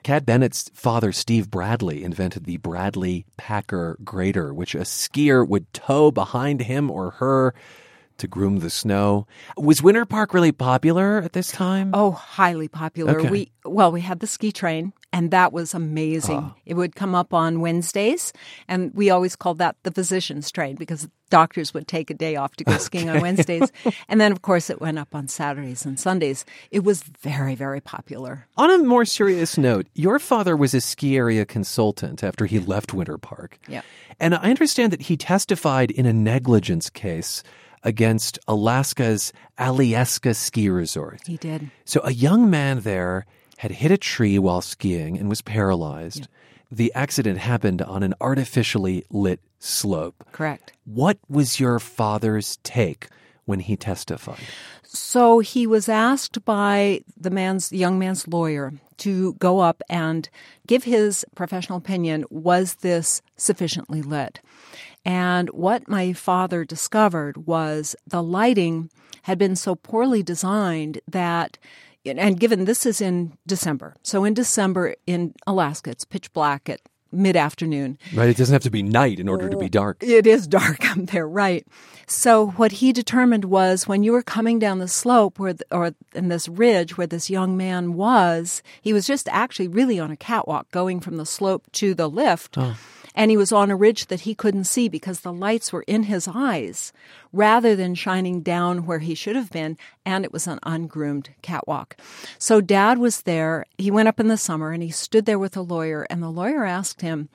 Kat 0.02 0.26
Bennett's 0.26 0.72
father, 0.74 1.12
Steve 1.12 1.52
Bradley, 1.52 2.04
invented 2.04 2.46
the 2.46 2.58
Bradley 2.58 3.26
Packer 3.38 3.98
grader, 4.04 4.54
which 4.54 4.74
a 4.74 4.80
skier 4.80 5.48
would 5.48 5.72
tow 5.72 6.10
behind 6.10 6.62
him 6.62 6.90
or 6.90 7.12
her 7.12 7.54
to 8.18 8.28
groom 8.28 8.60
the 8.60 8.70
snow. 8.70 9.28
Was 9.56 9.84
Winter 9.84 10.06
Park 10.06 10.34
really 10.34 10.52
popular 10.52 11.20
at 11.20 11.34
this 11.34 11.52
time? 11.52 11.92
Oh, 11.94 12.12
highly 12.12 12.68
popular. 12.68 13.20
Okay. 13.20 13.30
We 13.30 13.52
well, 13.66 13.92
we 13.92 14.02
had 14.02 14.20
the 14.20 14.28
ski 14.28 14.52
train, 14.52 14.94
and 15.12 15.32
that 15.32 15.52
was 15.52 15.74
amazing. 15.74 16.38
Ah. 16.38 16.56
It 16.66 16.76
would 16.76 16.96
come 16.96 17.16
up 17.16 17.34
on 17.34 17.62
Wednesdays, 17.62 18.34
and 18.68 18.94
we 18.94 19.10
always 19.10 19.36
called 19.36 19.58
that 19.58 19.76
the 19.84 19.92
physician's 19.92 20.52
train 20.52 20.76
because 20.76 21.08
doctors 21.30 21.74
would 21.74 21.88
take 21.88 22.10
a 22.10 22.14
day 22.14 22.36
off 22.36 22.56
to 22.56 22.64
go 22.64 22.78
skiing 22.78 23.10
on 23.10 23.22
Wednesdays, 23.22 23.72
and 24.08 24.20
then 24.20 24.32
of 24.32 24.42
course 24.42 24.70
it 24.70 24.82
went 24.82 25.00
up 25.00 25.14
on 25.14 25.28
Saturdays 25.28 25.86
and 25.86 26.00
Sundays. 26.00 26.46
It 26.72 26.84
was 26.84 27.04
very, 27.04 27.56
very 27.56 27.82
popular. 27.82 28.48
On 28.58 28.70
a 28.70 28.84
more 28.84 29.06
serious 29.06 29.58
note, 29.58 29.88
your 29.94 30.20
father 30.20 30.56
was 30.56 30.74
a 30.74 30.82
ski 30.82 31.18
area 31.18 31.46
consultant 31.46 32.24
after 32.24 32.46
he 32.46 32.60
left 32.60 32.94
Winter 32.94 33.18
Park. 33.18 33.60
Yeah. 33.68 33.82
And 34.20 34.36
I 34.36 34.50
understand 34.50 34.94
that 34.94 35.04
he 35.04 35.18
testified 35.18 35.92
in 35.92 36.06
a 36.06 36.14
negligence 36.14 36.90
case 36.90 37.44
against 37.84 38.38
Alaska's 38.48 39.32
Alyeska 39.58 40.36
ski 40.36 40.70
resort. 40.70 41.22
He 41.26 41.38
did. 41.38 41.72
So 41.86 42.02
a 42.04 42.12
young 42.12 42.50
man 42.50 42.82
there 42.82 43.26
had 43.60 43.72
hit 43.72 43.92
a 43.92 43.98
tree 43.98 44.40
while 44.40 44.62
skiing 44.62 45.18
and 45.18 45.28
was 45.28 45.42
paralyzed. 45.42 46.30
The 46.72 46.94
accident 46.96 47.40
happened 47.40 47.82
on 47.82 48.04
an 48.04 48.14
artificially 48.22 49.04
lit 49.10 49.42
slope. 49.60 50.24
Correct. 50.32 50.72
What 50.86 51.18
was 51.28 51.60
your 51.60 51.78
father's 51.78 52.58
take 52.64 53.10
when 53.44 53.60
he 53.60 53.76
testified? 53.76 54.40
So 54.84 55.40
he 55.40 55.68
was 55.68 55.90
asked 55.90 56.46
by 56.46 57.02
the 57.18 57.30
man's 57.30 57.68
the 57.68 57.78
young 57.78 58.00
man's 58.00 58.30
lawyer 58.30 58.72
to 59.00 59.34
go 59.34 59.60
up 59.60 59.84
and 59.90 60.30
give 60.66 60.86
his 60.86 61.26
professional 61.36 61.80
opinion 61.80 62.24
was 62.30 62.76
this 62.76 63.22
sufficiently 63.36 64.02
lit? 64.02 64.40
And 65.04 65.50
what 65.50 65.90
my 65.90 66.14
father 66.14 66.64
discovered 66.64 67.46
was 67.46 67.94
the 68.08 68.24
lighting 68.24 68.90
had 69.24 69.38
been 69.38 69.58
so 69.58 69.76
poorly 69.76 70.24
designed 70.24 71.02
that 71.10 71.58
and 72.18 72.40
given 72.40 72.66
this 72.66 72.86
is 72.86 73.02
in 73.02 73.34
December. 73.46 73.96
So 74.02 74.24
in 74.24 74.34
December 74.34 74.96
in 75.06 75.36
Alaska 75.46 75.92
it's 75.92 76.06
pitch 76.06 76.32
black 76.34 76.70
at 76.70 76.80
mid 77.12 77.36
afternoon. 77.36 77.98
Right, 78.14 78.30
it 78.30 78.38
doesn't 78.38 78.54
have 78.54 78.64
to 78.64 78.70
be 78.70 78.84
night 78.84 79.20
in 79.20 79.28
order 79.28 79.50
to 79.50 79.58
be 79.58 79.70
dark. 79.70 79.98
It 80.02 80.28
is 80.28 80.48
dark 80.60 80.90
up 80.90 81.08
there, 81.08 81.28
right? 81.28 81.66
So 82.08 82.48
what 82.52 82.74
he 82.74 82.92
determined 82.92 83.46
was 83.46 83.88
when 83.88 84.04
you 84.04 84.12
were 84.12 84.24
coming 84.24 84.60
down 84.60 84.80
the 84.80 84.88
slope 84.88 85.40
where, 85.40 85.54
the, 85.54 85.66
or 85.72 85.94
in 86.14 86.30
this 86.30 86.48
ridge 86.48 86.98
where 86.98 87.08
this 87.08 87.30
young 87.30 87.56
man 87.56 87.94
was, 87.94 88.64
he 88.82 88.94
was 88.94 89.06
just 89.06 89.28
actually 89.30 89.68
really 89.68 90.00
on 90.00 90.12
a 90.12 90.18
catwalk 90.18 90.70
going 90.72 91.00
from 91.00 91.18
the 91.18 91.26
slope 91.26 91.72
to 91.74 91.94
the 91.94 92.10
lift. 92.10 92.58
And 93.16 93.32
he 93.32 93.38
was 93.38 93.52
on 93.52 93.70
a 93.70 93.76
ridge 93.76 94.06
that 94.08 94.22
he 94.22 94.34
couldn't 94.34 94.64
see 94.64 94.88
because 94.88 95.22
the 95.22 95.34
lights 95.34 95.74
were 95.74 95.84
in 95.88 96.04
his 96.04 96.28
eyes 96.34 96.94
rather 97.32 97.76
than 97.76 97.96
shining 97.96 98.42
down 98.42 98.86
where 98.86 99.00
he 99.00 99.16
should 99.16 99.36
have 99.36 99.52
been. 99.52 99.78
And 100.06 100.26
it 100.26 100.34
was 100.34 100.48
an 100.48 100.60
ungroomed 100.64 101.30
catwalk. 101.42 101.98
So 102.38 102.62
dad 102.62 102.98
was 102.98 103.22
there. 103.22 103.66
He 103.78 103.92
went 103.92 104.08
up 104.08 104.20
in 104.20 104.28
the 104.28 104.38
summer 104.38 104.72
and 104.72 104.84
he 104.84 104.92
stood 104.92 105.26
there 105.26 105.40
with 105.40 105.56
a 105.56 105.62
lawyer. 105.62 106.08
And 106.10 106.22
the 106.22 106.30
lawyer 106.30 106.66
asked 106.66 107.02
him, 107.02 107.30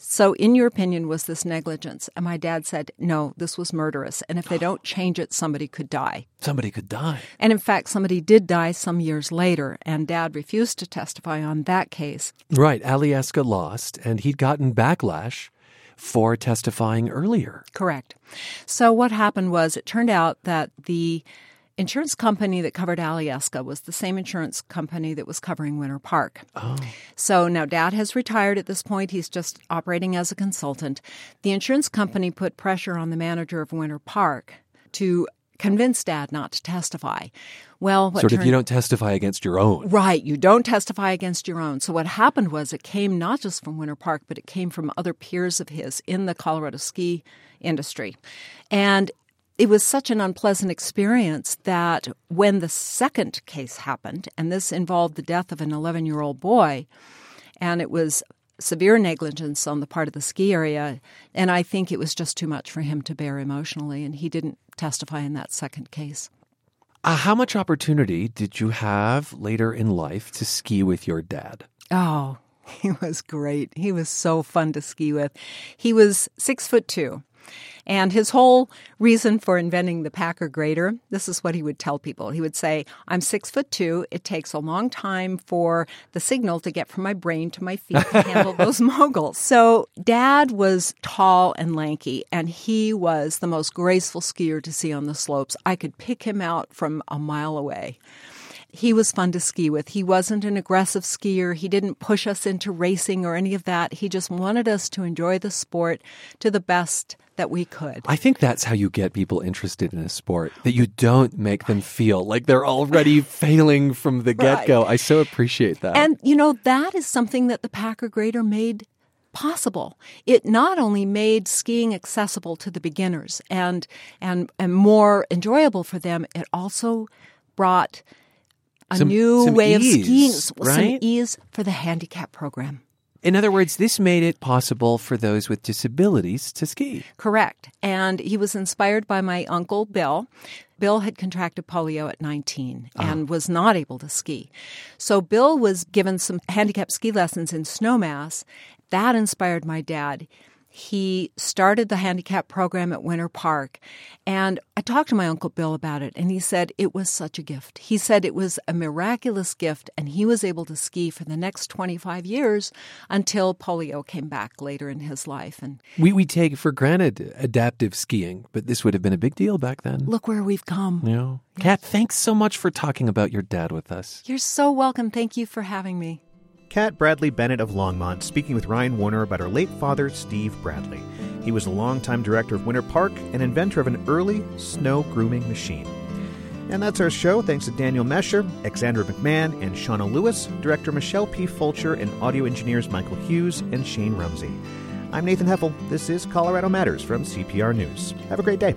so, 0.00 0.34
in 0.34 0.54
your 0.54 0.68
opinion, 0.68 1.08
was 1.08 1.24
this 1.24 1.44
negligence? 1.44 2.08
And 2.14 2.24
my 2.24 2.36
dad 2.36 2.64
said, 2.64 2.92
no, 2.98 3.34
this 3.36 3.58
was 3.58 3.72
murderous. 3.72 4.22
And 4.28 4.38
if 4.38 4.48
they 4.48 4.56
don't 4.56 4.84
change 4.84 5.18
it, 5.18 5.32
somebody 5.32 5.66
could 5.66 5.90
die. 5.90 6.26
Somebody 6.40 6.70
could 6.70 6.88
die. 6.88 7.18
And 7.40 7.50
in 7.52 7.58
fact, 7.58 7.88
somebody 7.88 8.20
did 8.20 8.46
die 8.46 8.70
some 8.70 9.00
years 9.00 9.32
later, 9.32 9.76
and 9.82 10.06
dad 10.06 10.36
refused 10.36 10.78
to 10.78 10.86
testify 10.86 11.42
on 11.42 11.64
that 11.64 11.90
case. 11.90 12.32
Right. 12.48 12.80
Alyeska 12.84 13.44
lost, 13.44 13.98
and 14.04 14.20
he'd 14.20 14.38
gotten 14.38 14.72
backlash 14.72 15.50
for 15.98 16.36
testifying 16.36 17.10
earlier. 17.10 17.64
Correct. 17.74 18.14
So, 18.64 18.92
what 18.92 19.12
happened 19.12 19.50
was 19.50 19.76
it 19.76 19.84
turned 19.84 20.10
out 20.10 20.38
that 20.44 20.70
the 20.86 21.22
insurance 21.76 22.14
company 22.14 22.60
that 22.60 22.74
covered 22.74 22.98
Alyeska 22.98 23.64
was 23.64 23.80
the 23.80 23.92
same 23.92 24.18
insurance 24.18 24.60
company 24.60 25.14
that 25.14 25.26
was 25.26 25.38
covering 25.38 25.78
Winter 25.78 26.00
Park. 26.00 26.42
Oh. 26.56 26.76
So 27.14 27.46
now 27.46 27.64
dad 27.64 27.92
has 27.92 28.16
retired 28.16 28.58
at 28.58 28.66
this 28.66 28.82
point. 28.82 29.12
He's 29.12 29.28
just 29.28 29.60
operating 29.70 30.16
as 30.16 30.32
a 30.32 30.34
consultant. 30.34 31.00
The 31.42 31.52
insurance 31.52 31.88
company 31.88 32.32
put 32.32 32.56
pressure 32.56 32.98
on 32.98 33.10
the 33.10 33.16
manager 33.16 33.60
of 33.60 33.72
Winter 33.72 34.00
Park 34.00 34.54
to 34.92 35.28
convince 35.58 36.04
dad 36.04 36.32
not 36.32 36.52
to 36.52 36.62
testify. 36.62 37.28
Well, 37.80 38.12
sort 38.12 38.30
turned, 38.30 38.42
of 38.42 38.46
you 38.46 38.52
don't 38.52 38.66
testify 38.66 39.12
against 39.12 39.44
your 39.44 39.58
own. 39.58 39.88
Right, 39.88 40.22
you 40.22 40.36
don't 40.36 40.64
testify 40.64 41.12
against 41.12 41.46
your 41.46 41.60
own. 41.60 41.80
So 41.80 41.92
what 41.92 42.06
happened 42.06 42.50
was 42.50 42.72
it 42.72 42.82
came 42.82 43.18
not 43.18 43.40
just 43.40 43.64
from 43.64 43.78
Winter 43.78 43.96
Park, 43.96 44.22
but 44.26 44.38
it 44.38 44.46
came 44.46 44.70
from 44.70 44.92
other 44.96 45.14
peers 45.14 45.60
of 45.60 45.68
his 45.68 46.00
in 46.06 46.26
the 46.26 46.34
Colorado 46.34 46.78
ski 46.78 47.22
industry. 47.60 48.16
And 48.70 49.10
it 49.58 49.68
was 49.68 49.82
such 49.82 50.10
an 50.10 50.20
unpleasant 50.20 50.70
experience 50.70 51.56
that 51.64 52.06
when 52.28 52.60
the 52.60 52.68
second 52.68 53.44
case 53.46 53.78
happened, 53.78 54.28
and 54.38 54.52
this 54.52 54.70
involved 54.70 55.16
the 55.16 55.22
death 55.22 55.50
of 55.50 55.60
an 55.60 55.72
11 55.72 56.06
year 56.06 56.20
old 56.20 56.40
boy, 56.40 56.86
and 57.60 57.80
it 57.80 57.90
was 57.90 58.22
severe 58.60 58.98
negligence 58.98 59.66
on 59.66 59.80
the 59.80 59.86
part 59.86 60.08
of 60.08 60.14
the 60.14 60.20
ski 60.20 60.52
area, 60.52 61.00
and 61.34 61.50
I 61.50 61.62
think 61.62 61.90
it 61.90 61.98
was 61.98 62.14
just 62.14 62.36
too 62.36 62.46
much 62.46 62.70
for 62.70 62.80
him 62.80 63.02
to 63.02 63.14
bear 63.14 63.38
emotionally, 63.38 64.04
and 64.04 64.14
he 64.14 64.28
didn't 64.28 64.58
testify 64.76 65.20
in 65.20 65.34
that 65.34 65.52
second 65.52 65.90
case. 65.90 66.30
Uh, 67.04 67.16
how 67.16 67.34
much 67.34 67.54
opportunity 67.54 68.28
did 68.28 68.60
you 68.60 68.70
have 68.70 69.32
later 69.32 69.72
in 69.72 69.90
life 69.90 70.32
to 70.32 70.44
ski 70.44 70.82
with 70.82 71.06
your 71.06 71.22
dad? 71.22 71.64
Oh, 71.90 72.38
he 72.66 72.92
was 73.00 73.22
great. 73.22 73.72
He 73.76 73.92
was 73.92 74.08
so 74.08 74.42
fun 74.42 74.72
to 74.72 74.80
ski 74.82 75.12
with. 75.12 75.32
He 75.76 75.92
was 75.92 76.28
six 76.36 76.66
foot 76.66 76.88
two. 76.88 77.22
And 77.86 78.12
his 78.12 78.30
whole 78.30 78.70
reason 78.98 79.38
for 79.38 79.56
inventing 79.56 80.02
the 80.02 80.10
Packer 80.10 80.48
grader, 80.48 80.94
this 81.10 81.28
is 81.28 81.42
what 81.42 81.54
he 81.54 81.62
would 81.62 81.78
tell 81.78 81.98
people. 81.98 82.30
He 82.30 82.40
would 82.40 82.54
say, 82.54 82.84
I'm 83.08 83.20
six 83.20 83.50
foot 83.50 83.70
two. 83.70 84.06
It 84.10 84.24
takes 84.24 84.52
a 84.52 84.58
long 84.58 84.90
time 84.90 85.38
for 85.38 85.88
the 86.12 86.20
signal 86.20 86.60
to 86.60 86.70
get 86.70 86.88
from 86.88 87.04
my 87.04 87.14
brain 87.14 87.50
to 87.52 87.64
my 87.64 87.76
feet 87.76 88.06
to 88.10 88.22
handle 88.22 88.52
those 88.58 88.80
moguls. 88.80 89.38
So 89.38 89.88
dad 90.02 90.50
was 90.50 90.94
tall 91.02 91.54
and 91.58 91.74
lanky, 91.74 92.24
and 92.30 92.48
he 92.48 92.92
was 92.92 93.38
the 93.38 93.46
most 93.46 93.72
graceful 93.72 94.20
skier 94.20 94.62
to 94.62 94.72
see 94.72 94.92
on 94.92 95.06
the 95.06 95.14
slopes. 95.14 95.56
I 95.64 95.74
could 95.76 95.96
pick 95.96 96.24
him 96.24 96.42
out 96.42 96.74
from 96.74 97.02
a 97.08 97.18
mile 97.18 97.56
away 97.56 97.98
he 98.78 98.92
was 98.92 99.10
fun 99.10 99.32
to 99.32 99.40
ski 99.40 99.68
with. 99.68 99.88
He 99.88 100.04
wasn't 100.04 100.44
an 100.44 100.56
aggressive 100.56 101.02
skier. 101.02 101.52
He 101.52 101.68
didn't 101.68 101.98
push 101.98 102.28
us 102.28 102.46
into 102.46 102.70
racing 102.70 103.26
or 103.26 103.34
any 103.34 103.52
of 103.52 103.64
that. 103.64 103.94
He 103.94 104.08
just 104.08 104.30
wanted 104.30 104.68
us 104.68 104.88
to 104.90 105.02
enjoy 105.02 105.40
the 105.40 105.50
sport 105.50 106.00
to 106.38 106.48
the 106.48 106.60
best 106.60 107.16
that 107.34 107.50
we 107.50 107.64
could. 107.64 108.02
I 108.06 108.14
think 108.14 108.38
that's 108.38 108.62
how 108.62 108.74
you 108.74 108.88
get 108.88 109.12
people 109.12 109.40
interested 109.40 109.92
in 109.92 109.98
a 109.98 110.08
sport, 110.08 110.52
that 110.62 110.74
you 110.74 110.86
don't 110.86 111.36
make 111.36 111.66
them 111.66 111.80
feel 111.80 112.24
like 112.24 112.46
they're 112.46 112.66
already 112.66 113.20
failing 113.42 113.94
from 113.94 114.22
the 114.22 114.32
get 114.32 114.68
go. 114.68 114.82
Right. 114.82 114.92
I 114.92 114.96
so 114.96 115.18
appreciate 115.18 115.80
that. 115.80 115.96
And, 115.96 116.16
you 116.22 116.36
know, 116.36 116.52
that 116.62 116.94
is 116.94 117.04
something 117.04 117.48
that 117.48 117.62
the 117.62 117.68
Packer 117.68 118.08
Grader 118.08 118.44
made 118.44 118.86
possible. 119.32 119.98
It 120.24 120.44
not 120.44 120.78
only 120.78 121.04
made 121.04 121.48
skiing 121.48 121.96
accessible 121.96 122.54
to 122.56 122.70
the 122.70 122.80
beginners 122.80 123.42
and 123.50 123.86
and 124.20 124.50
and 124.58 124.72
more 124.72 125.26
enjoyable 125.30 125.82
for 125.82 125.98
them, 125.98 126.26
it 126.34 126.46
also 126.52 127.08
brought 127.56 128.02
a 128.90 128.96
some, 128.96 129.08
new 129.08 129.44
some 129.44 129.54
way 129.54 129.76
ease, 129.76 129.94
of 129.94 130.04
skiing, 130.56 130.66
right? 130.66 130.74
some 130.74 130.98
ease 131.00 131.38
for 131.50 131.62
the 131.62 131.70
handicap 131.70 132.32
program. 132.32 132.82
In 133.20 133.34
other 133.34 133.50
words, 133.50 133.76
this 133.78 133.98
made 133.98 134.22
it 134.22 134.38
possible 134.38 134.96
for 134.96 135.16
those 135.16 135.48
with 135.48 135.62
disabilities 135.64 136.52
to 136.52 136.66
ski. 136.66 137.04
Correct. 137.16 137.68
And 137.82 138.20
he 138.20 138.36
was 138.36 138.54
inspired 138.54 139.08
by 139.08 139.20
my 139.20 139.44
uncle, 139.46 139.86
Bill. 139.86 140.28
Bill 140.78 141.00
had 141.00 141.18
contracted 141.18 141.66
polio 141.66 142.08
at 142.08 142.20
19 142.20 142.90
Uh-huh. 142.94 143.10
and 143.10 143.28
was 143.28 143.48
not 143.48 143.74
able 143.74 143.98
to 143.98 144.08
ski. 144.08 144.50
So 144.98 145.20
Bill 145.20 145.58
was 145.58 145.82
given 145.84 146.20
some 146.20 146.38
handicap 146.48 146.92
ski 146.92 147.10
lessons 147.10 147.52
in 147.52 147.64
Snowmass. 147.64 148.44
That 148.90 149.16
inspired 149.16 149.64
my 149.64 149.80
dad 149.80 150.28
he 150.78 151.32
started 151.36 151.88
the 151.88 151.96
handicap 151.96 152.46
program 152.46 152.92
at 152.92 153.02
Winter 153.02 153.28
Park. 153.28 153.80
And 154.26 154.60
I 154.76 154.80
talked 154.80 155.08
to 155.08 155.16
my 155.16 155.26
Uncle 155.26 155.50
Bill 155.50 155.74
about 155.74 156.02
it, 156.02 156.12
and 156.14 156.30
he 156.30 156.38
said 156.38 156.72
it 156.78 156.94
was 156.94 157.10
such 157.10 157.36
a 157.36 157.42
gift. 157.42 157.78
He 157.78 157.98
said 157.98 158.24
it 158.24 158.34
was 158.34 158.60
a 158.68 158.72
miraculous 158.72 159.54
gift, 159.54 159.90
and 159.98 160.08
he 160.08 160.24
was 160.24 160.44
able 160.44 160.64
to 160.66 160.76
ski 160.76 161.10
for 161.10 161.24
the 161.24 161.36
next 161.36 161.66
25 161.68 162.24
years 162.24 162.70
until 163.10 163.54
polio 163.54 164.06
came 164.06 164.28
back 164.28 164.62
later 164.62 164.88
in 164.88 165.00
his 165.00 165.26
life. 165.26 165.58
And 165.62 165.82
we, 165.98 166.12
we 166.12 166.24
take 166.24 166.56
for 166.56 166.70
granted 166.70 167.34
adaptive 167.36 167.94
skiing, 167.94 168.46
but 168.52 168.68
this 168.68 168.84
would 168.84 168.94
have 168.94 169.02
been 169.02 169.12
a 169.12 169.18
big 169.18 169.34
deal 169.34 169.58
back 169.58 169.82
then. 169.82 170.04
Look 170.06 170.28
where 170.28 170.44
we've 170.44 170.64
come. 170.64 171.02
Yeah. 171.04 171.38
Kat, 171.58 171.80
thanks 171.80 172.14
so 172.14 172.36
much 172.36 172.56
for 172.56 172.70
talking 172.70 173.08
about 173.08 173.32
your 173.32 173.42
dad 173.42 173.72
with 173.72 173.90
us. 173.90 174.22
You're 174.26 174.38
so 174.38 174.70
welcome. 174.70 175.10
Thank 175.10 175.36
you 175.36 175.44
for 175.44 175.62
having 175.62 175.98
me. 175.98 176.22
Kat 176.68 176.98
Bradley 176.98 177.30
Bennett 177.30 177.60
of 177.60 177.70
Longmont 177.70 178.22
speaking 178.22 178.54
with 178.54 178.66
Ryan 178.66 178.98
Warner 178.98 179.22
about 179.22 179.40
her 179.40 179.48
late 179.48 179.70
father, 179.80 180.10
Steve 180.10 180.54
Bradley. 180.62 181.00
He 181.42 181.50
was 181.50 181.64
a 181.64 181.70
longtime 181.70 182.22
director 182.22 182.56
of 182.56 182.66
Winter 182.66 182.82
Park 182.82 183.12
and 183.32 183.42
inventor 183.42 183.80
of 183.80 183.86
an 183.86 184.04
early 184.06 184.44
snow 184.58 185.02
grooming 185.04 185.48
machine. 185.48 185.86
And 186.70 186.82
that's 186.82 187.00
our 187.00 187.08
show. 187.08 187.40
Thanks 187.40 187.64
to 187.64 187.70
Daniel 187.70 188.04
Mesher, 188.04 188.46
Alexandra 188.58 189.04
McMahon, 189.04 189.62
and 189.62 189.74
Shauna 189.74 190.12
Lewis, 190.12 190.46
director 190.60 190.92
Michelle 190.92 191.26
P. 191.26 191.46
Fulcher, 191.46 191.94
and 191.94 192.12
audio 192.22 192.44
engineers 192.44 192.90
Michael 192.90 193.16
Hughes 193.16 193.60
and 193.60 193.86
Shane 193.86 194.14
Rumsey. 194.14 194.50
I'm 195.10 195.24
Nathan 195.24 195.46
Heffel. 195.46 195.72
This 195.88 196.10
is 196.10 196.26
Colorado 196.26 196.68
Matters 196.68 197.02
from 197.02 197.24
CPR 197.24 197.74
News. 197.74 198.10
Have 198.28 198.40
a 198.40 198.42
great 198.42 198.60
day. 198.60 198.74